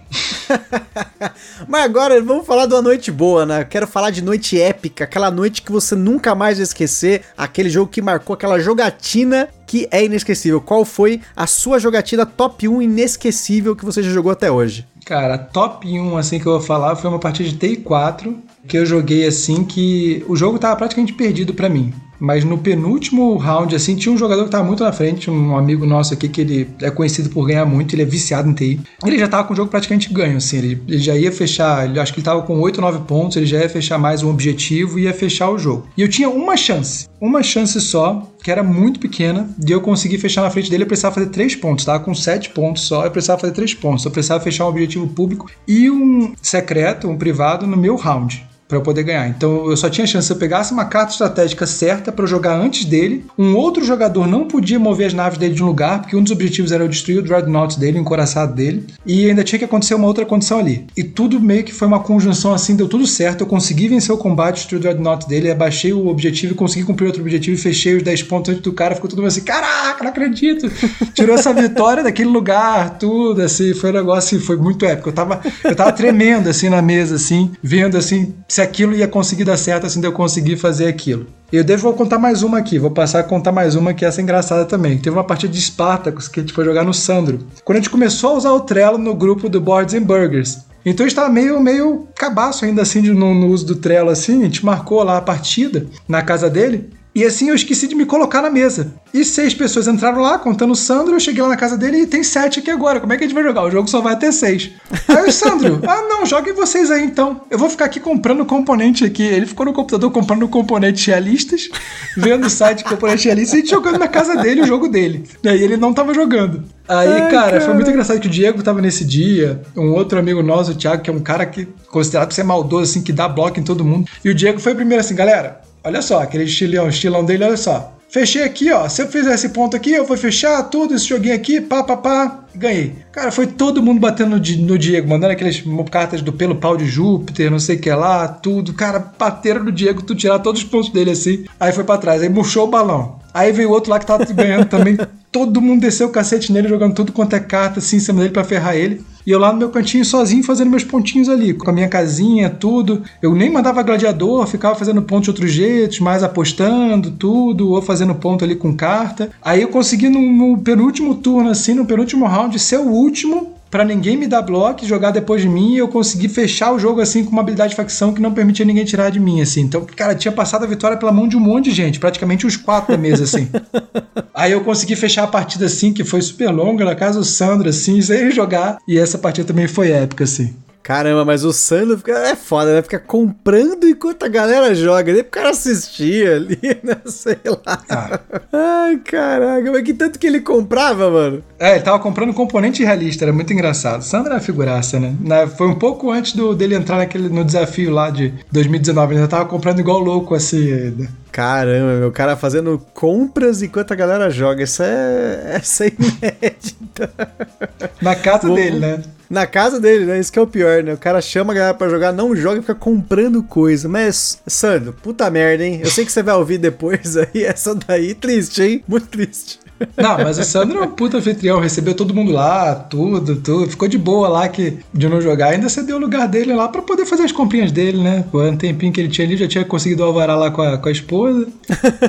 Mas 1.69 1.85
agora 1.85 2.23
vamos 2.23 2.47
falar 2.47 2.67
de 2.67 2.75
uma 2.75 2.83
noite 2.83 3.11
boa, 3.11 3.47
né? 3.47 3.65
Quero 3.65 3.87
falar 3.87 4.11
de 4.11 4.23
noite 4.23 4.61
épica, 4.61 5.05
aquela 5.05 5.31
noite 5.31 5.63
que 5.63 5.73
você 5.73 5.95
nunca 5.95 6.35
mais 6.35 6.59
vai 6.59 6.65
esquecer, 6.65 7.23
aquele 7.37 7.71
jogo 7.71 7.91
que 7.91 8.03
marcou 8.03 8.35
aquela 8.35 8.59
jogatina 8.59 9.49
que 9.67 9.89
é 9.91 10.05
inesquecível. 10.05 10.61
Qual 10.61 10.85
foi 10.85 11.21
a 11.35 11.47
sua 11.47 11.79
jogatina 11.79 12.27
top 12.27 12.69
1 12.69 12.83
inesquecível 12.83 13.75
que 13.75 13.85
você 13.85 14.03
já 14.03 14.11
jogou 14.11 14.33
até 14.33 14.51
hoje? 14.51 14.87
Cara, 15.05 15.37
top 15.37 15.87
1 15.87 16.17
assim 16.17 16.39
que 16.39 16.47
eu 16.47 16.53
vou 16.53 16.61
falar 16.61 16.97
foi 16.97 17.11
uma 17.11 17.19
partida 17.19 17.49
de 17.49 17.57
TI4 17.57 18.35
que 18.67 18.79
eu 18.79 18.87
joguei 18.87 19.27
assim 19.27 19.65
que 19.65 20.25
o 20.29 20.37
jogo 20.37 20.59
tava 20.59 20.77
praticamente 20.77 21.13
perdido 21.13 21.55
pra 21.55 21.69
mim. 21.69 21.93
Mas 22.19 22.45
no 22.45 22.59
penúltimo 22.59 23.37
round, 23.37 23.75
assim, 23.75 23.97
tinha 23.97 24.15
um 24.15 24.17
jogador 24.17 24.45
que 24.45 24.51
tava 24.51 24.65
muito 24.65 24.83
na 24.83 24.93
frente, 24.93 25.31
um 25.31 25.57
amigo 25.57 25.85
nosso 25.85 26.15
aqui, 26.15 26.29
que 26.29 26.41
ele 26.41 26.69
é 26.81 26.91
conhecido 26.91 27.29
por 27.29 27.47
ganhar 27.47 27.67
muito, 27.67 27.95
ele 27.95 28.03
é 28.03 28.07
viciado 28.07 28.49
em 28.49 28.55
TI. 28.55 28.81
Ele 29.05 29.19
já 29.19 29.29
tava 29.29 29.45
com 29.45 29.53
o 29.53 29.57
jogo 29.57 29.71
praticamente 29.71 30.13
ganho, 30.13 30.37
assim, 30.37 30.59
ele, 30.59 30.83
ele 30.87 30.99
já 30.99 31.17
ia 31.17 31.33
fechar, 31.33 31.85
ele, 31.85 31.99
acho 31.99 32.13
que 32.13 32.21
ele 32.21 32.25
tava 32.25 32.43
com 32.43 32.59
8 32.61 32.77
ou 32.77 32.83
9 32.83 33.01
pontos, 33.01 33.37
ele 33.37 33.47
já 33.47 33.59
ia 33.59 33.69
fechar 33.69 33.99
mais 33.99 34.23
um 34.23 34.31
objetivo 34.31 34.99
e 34.99 35.03
ia 35.03 35.13
fechar 35.13 35.51
o 35.51 35.59
jogo. 35.59 35.87
E 35.97 36.03
eu 36.03 36.09
tinha 36.09 36.29
uma 36.29 36.57
chance, 36.57 37.09
uma 37.21 37.43
chance 37.43 37.79
só, 37.81 38.31
que 38.43 38.51
era 38.51 38.63
muito 38.63 39.01
pequena, 39.01 39.49
de 39.59 39.73
eu 39.73 39.81
conseguir 39.81 40.19
fechar 40.19 40.43
na 40.43 40.51
frente 40.51 40.71
dele, 40.71 40.85
eu 40.85 40.89
precisava 40.89 41.17
fazer 41.17 41.29
3 41.29 41.57
pontos, 41.57 41.85
tava 41.85 42.03
com 42.03 42.15
7 42.15 42.51
pontos 42.51 42.85
só, 42.85 43.05
eu 43.05 43.11
precisava 43.11 43.41
fazer 43.41 43.53
3 43.53 43.75
pontos, 43.75 44.05
eu 44.05 44.11
precisava 44.11 44.43
fechar 44.43 44.67
um 44.67 44.69
objetivo 44.69 45.07
público 45.09 45.51
e 45.67 45.91
um 45.91 46.33
secreto, 46.41 47.09
um 47.09 47.19
privado 47.19 47.67
no 47.67 47.77
meu 47.77 47.97
round 47.97 48.54
para 48.69 48.79
eu 48.79 48.83
poder 48.83 49.03
ganhar. 49.03 49.29
Então 49.29 49.71
eu 49.71 49.77
só 49.77 49.89
tinha 49.89 50.07
chance 50.07 50.27
se 50.27 50.33
eu 50.33 50.37
pegasse 50.37 50.73
uma 50.73 50.87
carta 50.87 51.13
estratégica 51.13 51.67
certa 51.67 52.11
para 52.11 52.27
jogar 52.27 52.57
antes 52.57 52.85
dele. 52.85 53.25
Um 53.39 53.55
outro 53.57 53.85
jogador 53.85 54.27
não 54.27 54.49
podia 54.49 54.79
mover 54.79 55.07
as 55.09 55.15
naves 55.15 55.39
dele 55.39 55.55
de 55.55 55.63
um 55.63 55.67
lugar, 55.67 56.01
porque 56.01 56.17
um 56.17 56.23
dos 56.23 56.33
objetivos 56.33 56.73
era 56.73 56.83
eu 56.83 56.89
destruir 56.89 57.19
o 57.19 57.23
Dreadnought 57.23 57.79
dele, 57.79 57.99
o 57.99 58.01
encoraçado 58.01 58.55
dele. 58.55 58.87
E 59.05 59.29
ainda 59.29 59.45
tinha 59.45 59.59
que 59.59 59.65
acontecer 59.65 59.95
uma 59.95 60.07
outra 60.07 60.25
condição 60.25 60.59
ali. 60.59 60.87
E 60.97 61.05
tudo 61.05 61.41
meio 61.41 61.65
que 61.65 61.73
foi 61.73 61.87
uma 61.87 62.01
conjunção 62.01 62.53
assim, 62.53 62.75
deu 62.75 62.89
tudo 62.89 63.07
certo. 63.07 63.43
Eu 63.43 63.47
consegui 63.47 63.89
vencer 63.89 64.15
o 64.15 64.19
combate, 64.19 64.57
destruir 64.57 64.79
o 64.79 64.83
Dreadnought 64.83 65.29
dele, 65.29 65.51
abaixei 65.51 65.93
o 65.93 66.09
objetivo 66.09 66.55
consegui 66.55 66.87
cumprir 66.87 67.07
outro 67.07 67.21
objetivo 67.21 67.57
e 67.57 67.61
fechei 67.61 67.97
os 67.97 68.03
10 68.03 68.23
pontos 68.25 68.51
antes 68.51 68.63
do 68.63 68.73
cara. 68.73 68.95
Ficou 68.95 69.11
mundo 69.11 69.27
assim: 69.27 69.43
caraca, 69.43 70.03
não 70.03 70.11
acredito! 70.11 70.71
Tirou 71.15 71.35
essa 71.35 71.53
vitória 71.53 72.03
daquele 72.03 72.31
lugar, 72.31 72.99
tudo, 72.99 73.43
assim. 73.43 73.75
Foi 73.75 73.91
um 73.91 73.95
negócio, 73.95 74.37
assim, 74.37 74.45
foi 74.45 74.57
muito 74.57 74.85
épico. 74.85 75.11
Eu 75.11 75.13
tava, 75.13 75.41
eu 75.63 75.77
tava 75.77 75.93
tremendo 75.93 76.49
assim 76.49 76.69
na 76.69 76.81
mesa, 76.81 77.17
assim, 77.17 77.53
vendo 77.63 77.97
assim 77.97 78.33
se 78.55 78.63
aquilo 78.63 78.95
ia 78.95 79.09
conseguir 79.09 79.43
dar 79.43 79.57
certo, 79.57 79.85
assim, 79.85 80.01
de 80.01 80.07
eu 80.07 80.13
conseguir 80.13 80.57
fazer 80.57 80.87
aquilo. 80.87 81.27
Eu 81.53 81.65
devo 81.65 81.83
vou 81.83 81.93
contar 81.93 82.21
mais 82.21 82.45
uma 82.45 82.59
aqui, 82.59 82.79
vou 82.79 82.93
passar 82.93 83.19
a 83.19 83.25
contar 83.25 83.51
mais 83.51 83.75
uma 83.75 83.93
que 83.93 84.05
essa 84.05 84.21
é 84.21 84.23
engraçada 84.23 84.65
também. 84.65 84.97
Teve 84.97 85.17
uma 85.17 85.25
partida 85.25 85.53
de 85.53 85.61
Spartacus 85.61 86.29
que 86.29 86.39
a 86.39 86.43
gente 86.45 86.53
foi 86.53 86.65
jogar 86.65 86.85
no 86.85 86.95
Sandro. 86.95 87.41
Quando 87.65 87.79
a 87.79 87.81
gente 87.81 87.91
começou 87.91 88.31
a 88.31 88.35
usar 88.35 88.53
o 88.53 88.61
Trello 88.61 88.97
no 88.97 89.13
grupo 89.13 89.49
do 89.49 89.61
Boards 89.61 89.93
and 89.93 90.03
Burgers. 90.05 90.59
Então 90.87 91.05
eu 91.05 91.09
estava 91.09 91.29
meio, 91.29 91.59
meio 91.61 92.07
cabaço 92.15 92.65
ainda 92.65 92.83
assim 92.83 93.03
de- 93.03 93.11
no, 93.11 93.35
no 93.35 93.49
uso 93.49 93.67
do 93.67 93.75
Trello 93.75 94.09
assim, 94.11 94.43
a 94.43 94.45
gente 94.45 94.65
marcou 94.65 95.03
lá 95.03 95.17
a 95.17 95.21
partida 95.21 95.87
na 96.07 96.23
casa 96.23 96.49
dele. 96.49 96.91
E 97.15 97.25
assim 97.25 97.49
eu 97.49 97.55
esqueci 97.55 97.87
de 97.87 97.95
me 97.95 98.05
colocar 98.05 98.43
na 98.43 98.51
mesa. 98.51 98.93
E 99.13 99.25
seis 99.25 99.55
pessoas 99.55 99.87
entraram 99.87 100.21
lá, 100.21 100.37
contando 100.37 100.73
o 100.73 100.77
Sandro, 100.77 101.15
eu 101.15 101.21
cheguei 101.21 101.41
lá 101.41 101.49
na 101.49 101.57
casa 101.57 101.79
dele 101.79 101.99
e 101.99 102.07
tem 102.07 102.25
sete 102.25 102.59
aqui 102.59 102.71
agora. 102.71 102.99
Como 102.99 103.13
é 103.13 103.17
que 103.17 103.23
a 103.23 103.27
gente 103.27 103.35
vai 103.35 103.45
jogar? 103.45 103.63
O 103.63 103.71
jogo 103.71 103.89
só 103.89 104.01
vai 104.01 104.15
até 104.15 104.33
seis. 104.33 104.73
Aí 105.07 105.29
o 105.29 105.33
Sandro, 105.33 105.81
ah 105.87 106.03
não, 106.09 106.27
joguem 106.27 106.53
vocês 106.53 106.91
aí 106.91 107.05
então. 107.05 107.43
Eu 107.51 107.59
vou 107.59 107.71
ficar 107.71 107.85
aqui 107.85 108.01
comprando 108.01 108.45
componente 108.45 109.05
aqui. 109.05 109.23
Ele 109.23 109.47
ficou 109.47 109.65
no 109.65 109.73
computador 109.73 110.11
comprando 110.11 110.49
componentes 110.49 111.07
realistas, 111.07 111.69
vendo 112.17 112.47
o 112.47 112.51
site 112.51 112.79
de 112.79 112.85
componentes 112.85 113.25
realistas 113.25 113.63
e 113.63 113.67
jogando 113.67 113.99
na 113.99 114.09
casa 114.09 114.37
dele 114.37 114.63
o 114.63 114.67
jogo 114.67 114.89
dele. 114.89 115.25
E 115.43 115.49
aí 115.49 115.63
ele 115.63 115.77
não 115.77 115.93
tava 115.93 116.13
jogando. 116.13 116.65
Aí, 116.89 117.09
Ai, 117.09 117.31
cara, 117.31 117.31
cara. 117.31 117.61
foi 117.61 117.75
muito 117.75 117.91
engraçado 117.91 118.21
que 118.21 118.27
o 118.27 118.31
Diego 118.31 118.63
tava 118.63 118.81
nesse 118.83 119.05
dia, 119.05 119.63
um 119.77 119.93
outro 119.93 120.19
amigo 120.19 120.43
nosso, 120.43 120.73
o 120.73 120.75
Thiago, 120.75 121.03
que 121.03 121.09
é 121.09 121.13
um 121.13 121.21
cara 121.21 121.47
que 121.47 121.67
considerado 121.89 122.33
ser 122.33 122.43
maldoso, 122.43 122.91
assim, 122.91 123.03
que 123.03 123.13
dá 123.13 123.29
bloco 123.29 123.59
em 123.59 123.63
todo 123.63 123.85
mundo. 123.85 124.09
E 124.25 124.29
o 124.29 124.35
Diego 124.35 124.59
foi 124.59 124.73
o 124.73 124.77
primeiro 124.77 125.01
assim, 125.01 125.15
galera, 125.15 125.61
olha 125.85 126.03
só, 126.03 126.21
aquele 126.21 126.45
estilão, 126.45 126.89
estilão 126.89 127.25
dele, 127.25 127.45
olha 127.45 127.57
só. 127.57 127.93
Fechei 128.09 128.45
aqui, 128.45 128.71
ó. 128.71 128.89
Se 128.89 129.03
eu 129.03 129.09
fizer 129.09 129.35
esse 129.35 129.49
ponto 129.49 129.77
aqui, 129.77 129.91
eu 129.93 130.05
vou 130.07 130.17
fechar 130.17 130.63
tudo, 130.65 130.95
esse 130.95 131.07
joguinho 131.09 131.35
aqui, 131.35 131.61
pá, 131.61 131.83
pá, 131.83 131.97
pá, 131.97 132.45
ganhei. 132.55 132.95
Cara, 133.11 133.33
foi 133.33 133.45
todo 133.47 133.83
mundo 133.83 133.99
batendo 134.01 134.31
no, 134.31 134.41
Di- 134.41 134.57
no 134.63 134.79
Diego, 134.79 135.09
mandando 135.09 135.33
aquelas 135.33 135.61
cartas 135.91 136.23
do 136.23 136.33
pelo 136.33 136.55
pau 136.55 136.77
de 136.77 136.87
Júpiter, 136.87 137.51
não 137.51 137.59
sei 137.59 137.75
o 137.77 137.81
que 137.81 137.91
lá, 137.91 138.29
tudo. 138.29 138.73
Cara, 138.73 139.01
bateram 139.19 139.65
no 139.65 139.73
Diego, 139.73 140.01
tu 140.03 140.15
tirar 140.15 140.39
todos 140.39 140.63
os 140.63 140.69
pontos 140.69 140.91
dele 140.91 141.11
assim. 141.11 141.45
Aí 141.59 141.73
foi 141.73 141.83
pra 141.83 141.99
trás, 141.99 142.23
aí 142.23 142.29
murchou 142.29 142.65
o 142.69 142.71
balão. 142.71 143.19
Aí 143.35 143.51
veio 143.51 143.71
outro 143.71 143.91
lá 143.91 143.99
que 143.99 144.07
tava 144.07 144.25
ganhando 144.25 144.67
também. 144.67 144.97
Todo 145.33 145.61
mundo 145.61 145.81
desceu 145.81 146.07
o 146.07 146.11
cacete 146.11 146.53
nele, 146.53 146.69
jogando 146.69 146.95
tudo 146.95 147.11
quanto 147.11 147.35
é 147.35 147.41
carta 147.41 147.81
assim 147.81 147.97
em 147.97 148.01
cima 148.01 148.21
dele 148.21 148.33
pra 148.33 148.45
ferrar 148.45 148.77
ele. 148.77 149.05
E 149.27 149.31
eu 149.33 149.39
lá 149.39 149.53
no 149.53 149.59
meu 149.59 149.71
cantinho 149.71 150.05
sozinho 150.05 150.45
fazendo 150.45 150.71
meus 150.71 150.85
pontinhos 150.85 151.29
ali, 151.29 151.53
com 151.53 151.69
a 151.69 151.73
minha 151.73 151.89
casinha, 151.89 152.49
tudo. 152.49 153.03
Eu 153.21 153.35
nem 153.35 153.51
mandava 153.51 153.83
gladiador, 153.83 154.47
ficava 154.47 154.77
fazendo 154.77 155.03
ponto 155.03 155.25
de 155.25 155.31
outros 155.31 155.51
jeitos, 155.51 155.99
mais 155.99 156.23
apostando, 156.23 157.11
tudo, 157.11 157.71
ou 157.71 157.83
fazendo 157.83 158.15
ponto 158.15 158.45
ali 158.45 158.55
com 158.55 158.77
carta. 158.77 159.31
Aí 159.43 159.63
eu 159.63 159.69
consegui 159.69 160.09
no, 160.09 160.21
no 160.21 160.59
penúltimo 160.59 161.17
turno, 161.17 161.51
assim, 161.51 161.75
no 161.75 161.87
penúltimo 161.87 162.27
round, 162.27 162.57
ser 162.59 162.79
o 162.79 162.89
último. 162.89 163.54
Pra 163.75 163.85
ninguém 163.85 164.17
me 164.17 164.29
dar 164.29 164.41
bloco, 164.41 164.87
jogar 164.87 165.11
depois 165.11 165.43
de 165.43 165.49
mim, 165.49 165.75
e 165.75 165.79
eu 165.79 165.89
consegui 165.89 166.29
fechar 166.29 166.71
o 166.71 166.79
jogo 166.79 167.01
assim 167.01 167.25
com 167.25 167.33
uma 167.33 167.43
habilidade 167.43 167.71
de 167.71 167.75
facção 167.75 168.15
que 168.15 168.23
não 168.23 168.33
permitia 168.33 168.65
ninguém 168.65 168.85
tirar 168.85 169.11
de 169.11 169.19
mim, 169.19 169.41
assim. 169.41 169.63
Então, 169.63 169.85
cara, 169.85 170.15
tinha 170.15 170.31
passado 170.31 170.63
a 170.63 170.69
vitória 170.69 170.97
pela 170.97 171.11
mão 171.11 171.27
de 171.27 171.37
um 171.37 171.41
monte 171.41 171.65
de 171.65 171.73
gente, 171.73 171.99
praticamente 171.99 172.47
os 172.47 172.57
quatro 172.57 172.93
da 172.93 172.97
mesa, 172.97 173.25
assim. 173.25 173.49
Aí 174.33 174.53
eu 174.53 174.63
consegui 174.63 174.95
fechar 174.95 175.25
a 175.25 175.27
partida 175.27 175.67
assim, 175.67 175.93
que 175.93 176.05
foi 176.05 176.23
super 176.23 176.53
longa, 176.53 176.85
na 176.85 176.95
casa 176.95 177.19
do 177.19 177.25
Sandro, 177.25 177.69
assim, 177.69 178.01
sem 178.01 178.31
jogar. 178.31 178.79
E 178.87 178.97
essa 178.97 179.19
partida 179.19 179.49
também 179.49 179.67
foi 179.67 179.91
épica, 179.91 180.23
assim. 180.23 180.55
Caramba, 180.85 181.25
mas 181.25 181.45
o 181.47 181.53
Sandro 181.53 181.97
fica, 181.97 182.13
é 182.13 182.37
foda, 182.37 182.75
né? 182.75 182.83
Fica 182.83 182.99
comprando 182.99 183.89
enquanto 183.89 184.23
a 184.23 184.29
galera 184.29 184.75
joga, 184.75 185.15
nem 185.15 185.23
pro 185.23 185.31
cara 185.31 185.49
assistir 185.49 186.29
ali, 186.29 186.59
né? 186.85 186.95
Sei 187.07 187.39
lá. 187.47 187.83
Ah. 187.89 188.21
Ai, 188.53 188.99
caraca, 188.99 189.73
mas 189.73 189.83
que 189.83 189.95
tanto 189.95 190.19
que 190.19 190.27
ele 190.27 190.41
comprava, 190.41 191.11
mano? 191.11 191.43
É, 191.59 191.77
ele 191.77 191.81
tava 191.85 191.99
comprando 191.99 192.35
componente 192.35 192.85
realista, 192.85 193.25
era 193.25 193.33
muito 193.33 193.51
engraçado. 193.51 194.03
Sandro 194.03 194.33
é 194.33 194.35
uma 194.37 194.41
figuraça, 194.43 195.01
né? 195.01 195.17
Na- 195.21 195.47
foi 195.47 195.69
um 195.69 195.75
pouco 195.75 196.11
antes 196.11 196.35
do, 196.35 196.55
dele 196.55 196.75
entrar 196.75 196.99
naquele, 196.99 197.31
no 197.31 197.47
desafio 197.47 197.91
lá 197.91 198.11
de 198.11 198.35
2019. 198.53 199.15
Ele 199.15 199.23
já 199.23 199.29
tava 199.29 199.47
comprando 199.47 199.79
igual 199.79 200.01
louco, 200.01 200.35
assim. 200.35 200.71
ainda. 200.71 201.09
Caramba, 201.33 201.99
meu 201.99 202.13
cara 202.13 202.37
fazendo 202.37 202.79
compras 202.93 203.63
enquanto 203.63 203.91
a 203.93 203.97
galera 203.97 204.29
joga. 204.31 204.63
Isso 204.63 204.83
é, 204.83 205.55
essa 205.57 205.87
é 205.87 205.93
inédita. 205.99 207.11
Na 208.03 208.15
casa 208.15 208.47
Bom, 208.49 208.55
dele, 208.55 208.79
né? 208.79 209.03
Na 209.29 209.47
casa 209.47 209.81
dele, 209.81 210.05
né? 210.05 210.19
Isso 210.19 210.33
que 210.33 210.39
é 210.39 210.43
o 210.43 210.47
pior, 210.47 210.83
né? 210.83 210.93
O 210.93 210.99
cara 210.99 211.21
chama 211.21 211.53
a 211.53 211.57
galera 211.57 211.75
pra 211.75 211.89
jogar, 211.89 212.13
não 212.13 212.37
joga 212.37 212.59
e 212.59 212.61
fica 212.61 212.75
comprando 212.75 213.43
coisa. 213.43 213.89
Mas, 213.89 214.41
Sandro, 214.47 214.93
puta 214.93 215.31
merda, 215.31 215.65
hein? 215.65 215.81
Eu 215.83 215.91
sei 215.91 216.05
que 216.05 216.13
você 216.13 216.23
vai 216.23 216.35
ouvir 216.35 216.59
depois 216.59 217.17
aí, 217.19 217.45
essa 217.45 217.75
daí, 217.75 218.15
triste, 218.15 218.63
hein? 218.63 218.85
Muito 218.87 219.09
triste. 219.09 219.64
Não, 219.97 220.19
mas 220.19 220.39
o 220.39 220.45
Sandro 220.45 220.79
é 220.79 220.83
um 220.83 220.91
puta 220.91 221.19
anfitrião, 221.19 221.59
recebeu 221.59 221.95
todo 221.95 222.15
mundo 222.15 222.33
lá, 222.33 222.75
tudo, 222.75 223.37
tudo. 223.37 223.69
Ficou 223.69 223.89
de 223.89 223.99
boa 223.99 224.29
lá 224.29 224.49
que, 224.49 224.79
de 224.93 225.09
não 225.09 225.21
jogar. 225.21 225.49
Ainda 225.49 225.69
cedeu 225.69 225.97
o 225.97 226.01
lugar 226.01 226.29
dele 226.29 226.55
lá 226.55 226.69
pra 226.69 226.83
poder 226.83 227.05
fazer 227.07 227.25
as 227.25 227.33
comprinhas 227.33 227.73
dele, 227.73 227.99
né? 227.99 228.25
Pô, 228.31 228.43
um 228.43 228.57
tempinho 228.57 228.93
que 228.93 229.01
ele 229.01 229.09
tinha 229.09 229.27
ali, 229.27 229.37
já 229.37 229.49
tinha 229.49 229.65
conseguido 229.65 230.03
o 230.03 230.07
alvará 230.07 230.37
lá 230.37 230.51
com 230.51 230.63
a, 230.63 230.79
com 230.79 230.89
a 230.89 230.93
esposa. 230.93 231.47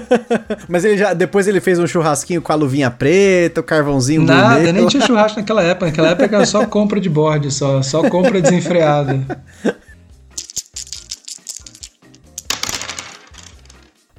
Mas 0.70 0.86
ele 0.86 0.98
já, 0.98 1.14
depois 1.14 1.48
ele 1.48 1.60
fez 1.60 1.80
um 1.80 1.88
churrasquinho 1.88 2.42
com 2.42 2.52
a 2.52 2.56
luvinha 2.56 2.92
preta, 2.92 3.62
o 3.62 3.64
carvãozinho 3.64 4.24
Nada, 4.24 4.72
nem 4.72 4.88
tinha 4.88 5.06
churrasco 5.06 5.40
naquela 5.40 5.64
época. 5.64 5.88
Naquela 5.88 6.10
época 6.10 6.36
era 6.36 6.46
só 6.46 6.66
compra 6.66 7.00
de 7.00 7.10
board, 7.10 7.52
só, 7.52 7.82
só 7.82 8.08
compra 8.10 8.42
desenfreada. 8.42 9.20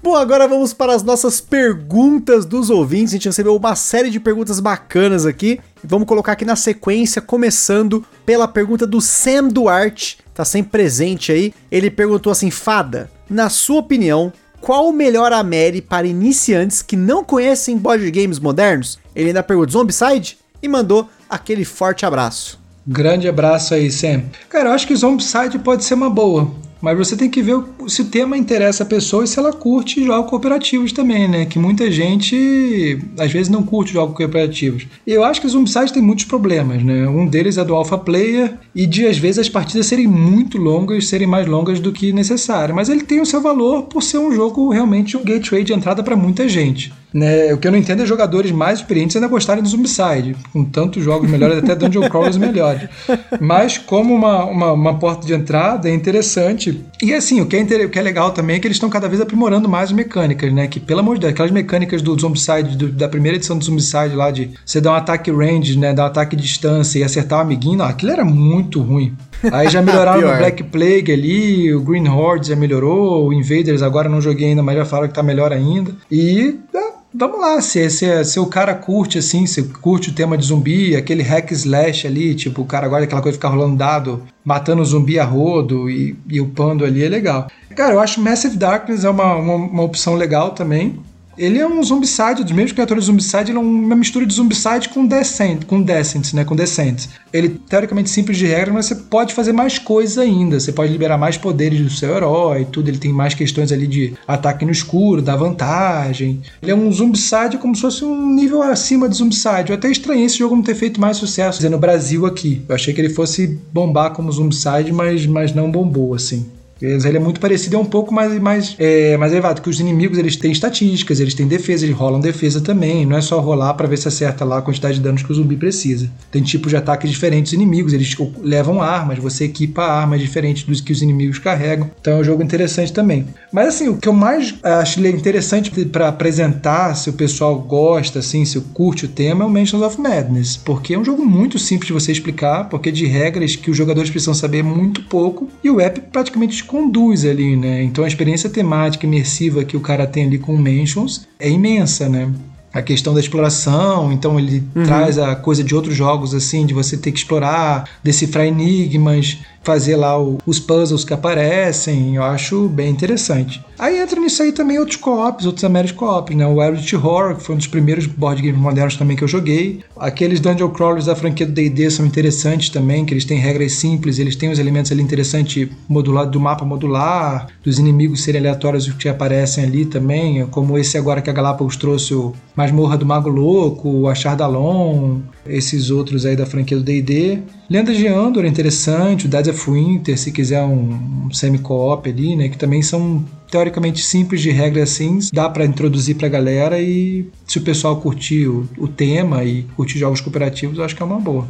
Bom, 0.07 0.15
agora 0.15 0.47
vamos 0.47 0.73
para 0.73 0.95
as 0.95 1.03
nossas 1.03 1.41
perguntas 1.41 2.47
dos 2.47 2.71
ouvintes. 2.71 3.13
A 3.13 3.17
gente 3.17 3.27
recebeu 3.27 3.57
uma 3.57 3.75
série 3.75 4.09
de 4.09 4.21
perguntas 4.21 4.61
bacanas 4.61 5.27
aqui. 5.27 5.59
Vamos 5.83 6.07
colocar 6.07 6.31
aqui 6.31 6.45
na 6.45 6.55
sequência, 6.55 7.21
começando 7.21 8.07
pela 8.25 8.47
pergunta 8.47 8.87
do 8.87 9.01
Sam 9.01 9.49
Duarte, 9.49 10.19
tá 10.33 10.45
sempre 10.45 10.71
presente 10.71 11.33
aí. 11.33 11.53
Ele 11.73 11.91
perguntou 11.91 12.31
assim: 12.31 12.53
Fada, 12.53 13.11
na 13.29 13.51
sua 13.51 13.81
opinião, 13.81 14.33
qual 14.61 14.89
o 14.89 14.93
melhor 14.93 15.33
Ameri 15.33 15.83
para 15.83 16.07
iniciantes 16.07 16.83
que 16.83 16.97
não 16.97 17.25
conhecem 17.25 17.77
board 17.77 18.09
games 18.13 18.39
modernos? 18.39 19.01
Ele 19.13 19.31
ainda 19.31 19.43
perguntou 19.43 19.81
Zombicide 19.81 20.39
e 20.63 20.69
mandou 20.69 21.11
aquele 21.29 21.65
forte 21.65 22.07
abraço. 22.07 22.61
Grande 22.87 23.27
abraço 23.27 23.75
aí, 23.75 23.91
Sam. 23.91 24.23
Cara, 24.49 24.69
eu 24.69 24.73
acho 24.73 24.87
que 24.87 24.95
o 24.95 24.97
Zombicide 24.97 25.59
pode 25.59 25.85
ser 25.85 25.95
uma 25.95 26.09
boa. 26.09 26.65
Mas 26.87 26.97
você 26.97 27.17
tem 27.17 27.29
que 27.29 27.43
ver 27.43 27.61
se 27.89 28.03
o 28.03 28.05
tema 28.05 28.39
interessa 28.39 28.85
a 28.85 28.87
pessoa 28.87 29.25
e 29.25 29.27
se 29.27 29.41
ela 29.41 29.53
curte 29.53 30.05
jogos 30.05 30.31
cooperativos 30.31 30.93
também, 30.93 31.27
né? 31.27 31.45
Que 31.45 31.59
muita 31.59 31.91
gente 31.91 33.01
às 33.19 33.33
vezes 33.33 33.49
não 33.49 33.65
curte 33.65 33.93
jogos 33.93 34.17
cooperativos. 34.17 34.87
Eu 35.05 35.25
acho 35.25 35.41
que 35.41 35.49
o 35.49 35.51
Zombicide 35.51 35.93
tem 35.93 36.01
muitos 36.01 36.27
problemas, 36.27 36.85
né? 36.85 37.09
Um 37.09 37.27
deles 37.27 37.59
é 37.59 37.65
do 37.65 37.75
alpha 37.75 37.99
player 37.99 38.55
e 38.73 38.87
de 38.87 39.05
às 39.05 39.19
vezes 39.19 39.41
as 39.41 39.49
partidas 39.49 39.87
serem 39.87 40.07
muito 40.07 40.59
longas, 40.59 41.09
serem 41.09 41.27
mais 41.27 41.49
longas 41.49 41.81
do 41.81 41.91
que 41.91 42.13
necessário. 42.13 42.73
Mas 42.73 42.89
ele 42.89 43.03
tem 43.03 43.21
o 43.21 43.27
seu 43.27 43.41
valor 43.41 43.83
por 43.87 44.01
ser 44.01 44.19
um 44.19 44.33
jogo 44.33 44.71
realmente 44.71 45.17
um 45.17 45.25
gateway 45.25 45.65
de 45.65 45.73
entrada 45.73 46.05
para 46.05 46.15
muita 46.15 46.49
gente. 46.49 46.93
Né? 47.13 47.53
O 47.55 47.59
que 47.59 47.67
eu 47.67 47.73
não 47.73 47.79
entendo 47.79 48.03
é 48.03 48.07
jogadores 48.07 48.51
mais 48.51 48.81
experientes 48.81 49.17
ainda 49.17 49.29
gostarem 49.29 49.63
do 49.63 49.69
Zombicide, 49.69 50.37
com 50.53 50.65
tantos 50.65 51.03
jogos 51.03 51.31
melhores, 51.31 51.59
até 51.59 51.75
Dungeon 51.75 52.09
Crawlers 52.11 52.37
melhores. 52.37 52.89
Mas 53.41 53.79
como 53.79 54.15
uma, 54.15 54.45
uma, 54.45 54.73
uma, 54.73 54.99
porta 54.99 55.27
de 55.27 55.33
entrada 55.33 55.89
é 55.89 55.95
interessante. 55.95 56.85
E 57.03 57.15
assim, 57.15 57.41
o 57.41 57.47
que 57.47 57.57
é, 57.57 57.85
o 57.85 57.89
que 57.89 57.99
é 57.99 58.03
legal 58.03 58.33
também 58.33 58.57
é 58.57 58.59
que 58.59 58.67
eles 58.67 58.77
estão 58.77 58.91
cada 58.91 59.09
vez 59.09 59.21
aprimorando 59.21 59.69
mais 59.69 59.91
as 59.91 59.93
mecânicas, 59.93 60.53
né? 60.53 60.67
Que, 60.67 60.81
pelo 60.81 61.01
amor 61.01 61.15
de 61.15 61.23
Deus, 61.23 61.33
aquelas 61.33 61.53
mecânicas 61.53 62.03
do 62.03 62.19
Zombicide, 62.19 62.77
do, 62.77 62.89
da 62.89 63.09
primeira 63.09 63.37
edição 63.37 63.57
do 63.57 63.65
Zombicide 63.65 64.15
lá, 64.15 64.31
de 64.31 64.51
você 64.65 64.81
dar 64.81 64.93
um 64.93 64.95
ataque 64.97 65.31
range, 65.31 65.79
né? 65.79 65.93
Dar 65.93 66.05
um 66.05 66.07
ataque 66.07 66.37
de 66.37 66.43
distância 66.43 66.99
e 66.99 67.05
acertar 67.05 67.39
o 67.39 67.43
um 67.43 67.45
amiguinho, 67.45 67.79
não, 67.79 67.85
aquilo 67.87 68.13
era 68.13 68.25
muito 68.25 68.81
ruim. 68.83 69.17
Aí 69.53 69.69
já 69.69 69.81
melhoraram 69.83 70.21
no 70.21 70.37
Black 70.37 70.63
Plague 70.65 71.13
ali, 71.13 71.75
o 71.75 71.81
Green 71.81 72.09
Horde 72.09 72.49
já 72.49 72.57
melhorou, 72.57 73.27
o 73.27 73.33
Invaders 73.33 73.83
agora 73.83 74.09
não 74.09 74.21
joguei 74.21 74.49
ainda, 74.49 74.63
mas 74.63 74.77
já 74.77 74.85
falaram 74.85 75.09
que 75.09 75.15
tá 75.15 75.23
melhor 75.23 75.53
ainda. 75.53 75.95
E 76.11 76.59
é, 76.75 76.93
vamos 77.15 77.41
lá, 77.41 77.61
se, 77.61 77.89
se, 77.91 78.25
se 78.25 78.39
o 78.39 78.47
cara 78.47 78.75
curte 78.75 79.19
assim, 79.19 79.47
se 79.47 79.63
curte 79.65 80.11
o 80.11 80.15
tema 80.15 80.37
de 80.37 80.47
zumbi, 80.47 80.95
aquele 80.95 81.23
hack 81.23 81.51
slash 81.53 82.07
ali, 82.07 82.35
tipo, 82.35 82.63
o 82.63 82.67
cara 82.67 82.89
gosta 82.89 83.03
daquela 83.03 83.23
coisa 83.23 83.37
de 83.37 83.39
ficar 83.39 83.55
rolando 83.55 83.77
dado, 83.77 84.23
matando 84.45 84.83
o 84.83 84.85
zumbi 84.85 85.19
a 85.19 85.25
rodo 85.25 85.91
e, 85.91 86.17
e 86.29 86.41
upando 86.41 86.85
ali, 86.85 87.05
é 87.05 87.09
legal. 87.09 87.49
Cara, 87.75 87.95
eu 87.95 88.01
acho 88.01 88.21
Massive 88.21 88.57
Darkness 88.57 89.05
é 89.05 89.11
uma, 89.11 89.35
uma, 89.37 89.55
uma 89.55 89.83
opção 89.83 90.15
legal 90.15 90.51
também. 90.53 90.99
Ele 91.39 91.59
é 91.59 91.67
um 91.67 91.83
Zombicide, 91.83 92.43
dos 92.43 92.53
mesmos 92.53 92.73
criadores 92.73 93.05
de 93.05 93.11
Zombicide, 93.11 93.51
ele 93.51 93.59
é 93.59 93.61
uma 93.61 93.95
mistura 93.95 94.25
de 94.25 94.33
Zombicide 94.33 94.89
com 94.89 95.07
Descent, 95.07 95.65
com 95.65 95.83
Descent, 95.83 96.33
né, 96.33 96.45
com 96.45 96.57
Descent. 96.57 97.09
Ele 97.31 97.61
teoricamente 97.69 98.09
simples 98.09 98.39
de 98.39 98.47
regra, 98.47 98.73
mas 98.73 98.87
você 98.87 98.95
pode 98.95 99.35
fazer 99.35 99.53
mais 99.53 99.79
coisas 99.79 100.17
ainda. 100.17 100.59
Você 100.59 100.73
pode 100.73 100.91
liberar 100.91 101.19
mais 101.19 101.37
poderes 101.37 101.81
do 101.81 101.91
seu 101.91 102.17
herói, 102.17 102.65
tudo. 102.65 102.89
Ele 102.89 102.97
tem 102.97 103.13
mais 103.13 103.35
questões 103.35 103.71
ali 103.71 103.87
de 103.87 104.15
ataque 104.27 104.65
no 104.65 104.71
escuro, 104.71 105.21
da 105.21 105.37
vantagem. 105.37 106.41
Ele 106.63 106.71
é 106.71 106.75
um 106.75 106.91
Zombicide 106.91 107.59
como 107.59 107.75
se 107.75 107.83
fosse 107.83 108.05
um 108.05 108.35
nível 108.35 108.63
acima 108.63 109.07
de 109.07 109.17
Zombicide. 109.17 109.71
Eu 109.71 109.77
até 109.77 109.91
estranhei 109.91 110.25
esse 110.25 110.39
jogo 110.39 110.57
não 110.57 110.63
ter 110.63 110.75
feito 110.75 110.99
mais 110.99 111.19
sucesso 111.19 111.69
no 111.69 111.79
Brasil 111.79 112.25
aqui. 112.25 112.63
Eu 112.67 112.75
achei 112.75 112.95
que 112.95 113.01
ele 113.01 113.11
fosse 113.11 113.59
bombar 113.73 114.13
como 114.13 114.33
Zombicide, 114.33 114.93
mas, 114.93 115.27
mas 115.27 115.55
não 115.55 115.71
bombou 115.71 116.15
assim. 116.15 116.47
Ele 116.81 117.17
é 117.17 117.21
muito 117.21 117.41
parecido, 117.41 117.77
é 117.77 117.79
um 117.79 117.87
pouco 117.87 118.13
mais, 118.13 118.39
mais, 118.39 118.77
é, 118.79 119.17
mais 119.17 119.33
elevado, 119.33 119.63
que 119.63 119.71
os 119.71 119.81
inimigos 119.81 120.19
eles 120.19 120.37
têm 120.37 120.53
estatísticas, 120.53 121.21
eles 121.21 121.33
têm 121.33 121.49
defesa, 121.49 121.87
eles 121.87 121.97
rolam 121.97 122.21
defesa 122.21 122.61
também, 122.61 123.07
não 123.07 123.17
é 123.17 123.23
só 123.23 123.41
rolar 123.41 123.73
para 123.75 123.89
ver 123.89 123.97
se 123.97 124.09
acerta 124.09 124.45
lá 124.45 124.59
a 124.59 124.63
quantidade 124.63 124.97
de 124.97 125.01
danos 125.01 125.23
que 125.23 125.33
o 125.33 125.35
zumbi 125.35 125.57
precisa. 125.57 126.11
Tem 126.31 126.43
tipos 126.43 126.71
de 126.71 126.77
ataques 126.77 127.11
diferentes 127.11 127.53
dos 127.53 127.55
inimigos, 127.55 127.95
eles 127.95 128.15
levam 128.43 128.83
armas, 128.83 129.19
você 129.19 129.45
equipa 129.45 129.85
armas 129.85 130.21
diferentes 130.21 130.65
dos 130.65 130.81
que 130.83 130.93
os 130.93 131.01
inimigos 131.01 131.39
carregam, 131.39 131.91
então 131.99 132.19
é 132.19 132.21
um 132.21 132.25
jogo 132.25 132.43
interessante 132.43 132.93
também. 132.93 133.27
Mas 133.51 133.69
assim, 133.69 133.89
o 133.89 133.97
que 133.97 134.09
eu 134.09 134.13
mais 134.13 134.55
acho 134.63 135.01
interessante 135.07 135.71
para 135.87 136.09
apresentar, 136.09 136.95
se 136.95 137.09
o 137.09 137.15
pessoal 137.15 137.59
gosta, 137.59 138.19
assim, 138.19 138.45
se 138.45 138.61
curte 138.75 139.07
o 139.07 139.09
tema, 139.09 139.45
é 139.45 139.47
o 139.47 139.51
Mansions 139.51 139.83
of 139.83 139.99
Madness, 139.99 140.59
porque 140.59 140.93
é 140.93 140.99
um 140.99 141.05
jogo 141.05 141.25
muito 141.25 141.59
simples 141.59 141.87
de 141.87 141.93
você 141.95 142.13
explicar, 142.13 142.69
porque 142.69 142.93
de 142.93 143.07
regras 143.07 143.57
que 143.57 143.71
os 143.71 143.77
jogadores 143.77 144.11
precisam 144.11 144.35
saber 144.35 144.63
muito 144.63 145.03
pouco, 145.05 145.49
e 145.65 145.71
o 145.71 145.81
app 145.81 146.01
praticamente 146.13 146.66
conduz 146.67 147.25
ali, 147.25 147.57
né? 147.57 147.83
Então 147.83 148.05
a 148.05 148.09
experiência 148.09 148.51
temática 148.51 149.07
imersiva 149.07 149.65
que 149.65 149.77
o 149.77 149.81
cara 149.81 150.07
tem 150.07 150.25
ali 150.25 150.39
com 150.39 150.55
o 150.55 150.59
Mansions 150.59 151.27
é 151.39 151.49
imensa, 151.49 152.09
né? 152.09 152.31
a 152.77 152.83
questão 152.83 153.15
da 153.15 153.21
exploração, 153.21 154.13
então 154.13 154.39
ele 154.39 154.63
uhum. 154.75 154.85
traz 154.85 155.19
a 155.19 155.35
coisa 155.35 155.65
de 155.65 155.75
outros 155.75 155.97
jogos 155.97 156.35
assim, 156.35 156.67
de 156.67 156.75
você 156.75 156.95
ter 156.95 157.11
que 157.11 157.19
explorar, 157.19 157.89
decifrar 158.05 158.45
enigmas, 158.45 159.39
fazer 159.67 159.97
lá 159.97 160.17
o, 160.17 160.39
os 160.47 160.61
puzzles 160.61 161.05
que 161.05 161.13
aparecem, 161.13 162.15
eu 162.15 162.23
acho 162.23 162.69
bem 162.69 162.89
interessante. 162.89 163.61
Aí 163.77 163.99
entra 163.99 164.21
nisso 164.21 164.41
aí 164.43 164.53
também 164.53 164.79
outros 164.79 164.97
co-ops, 164.97 165.45
outros 165.45 165.65
American 165.65 165.97
co-ops, 165.97 166.37
né? 166.37 166.47
O 166.47 166.63
Eldritch 166.63 166.93
Horror, 166.95 167.35
que 167.35 167.43
foi 167.43 167.57
um 167.57 167.59
dos 167.59 167.67
primeiros 167.67 168.07
board 168.07 168.41
games 168.41 168.59
modernos 168.59 168.97
também 168.97 169.17
que 169.17 169.25
eu 169.25 169.29
joguei. 169.29 169.81
Aqueles 169.99 170.39
Dungeon 170.39 170.71
Crawlers 170.71 171.07
da 171.07 171.17
franquia 171.17 171.45
do 171.45 171.53
D&D 171.53 171.91
são 171.91 172.07
interessantes 172.07 172.71
também, 172.71 173.05
que 173.05 173.13
eles 173.13 173.25
têm 173.25 173.39
regras 173.39 173.73
simples, 173.73 174.21
eles 174.21 174.37
têm 174.37 174.51
os 174.51 174.61
elementos 174.61 174.93
ali 174.93 175.03
interessantes 175.03 175.69
modular, 175.89 176.31
do 176.31 176.39
mapa 176.39 176.65
modular, 176.65 177.49
dos 177.65 177.79
inimigos 177.79 178.23
serem 178.23 178.41
aleatórios 178.41 178.89
que 178.93 179.09
aparecem 179.09 179.65
ali 179.65 179.85
também, 179.85 180.47
como 180.47 180.79
esse 180.79 180.97
agora 180.97 181.21
que 181.21 181.29
a 181.29 181.33
Galápagos 181.33 181.77
trouxe 181.77 182.15
o 182.15 182.33
Masmorra 182.55 182.97
do 182.97 183.05
Mago 183.05 183.29
Louco, 183.29 183.89
o 183.89 184.09
Achar 184.09 184.37
Dalon, 184.37 185.19
esses 185.49 185.91
outros 185.91 186.27
aí 186.27 186.37
da 186.37 186.47
franquia 186.47 186.77
do 186.77 186.83
D&D. 186.83 187.39
Lendas 187.69 187.97
de 187.97 188.07
Andor 188.07 188.45
é 188.45 188.49
interessante, 188.49 189.27
o 189.27 189.29
Dead 189.29 189.49
of 189.49 189.71
Winter, 189.71 190.19
se 190.19 190.31
quiser 190.31 190.63
um, 190.63 191.27
um 191.27 191.33
semi-co-op 191.33 192.09
ali, 192.09 192.37
né, 192.37 192.49
que 192.49 192.59
também 192.59 192.83
são 192.83 193.25
teoricamente 193.51 194.03
simples 194.03 194.41
de 194.41 194.51
regra 194.51 194.83
assim, 194.83 195.19
dá 195.33 195.49
para 195.49 195.65
introduzir 195.65 196.17
para 196.17 196.27
a 196.27 196.31
galera 196.31 196.81
e 196.81 197.29
se 197.47 197.59
o 197.59 197.63
pessoal 197.63 198.01
curtir 198.01 198.47
o, 198.47 198.69
o 198.79 198.89
tema 198.89 199.45
e 199.45 199.63
curtir 199.77 199.99
jogos 199.99 200.21
cooperativos, 200.21 200.79
eu 200.79 200.85
acho 200.85 200.97
que 200.97 201.03
é 201.03 201.07
uma 201.07 201.21
boa. 201.21 201.47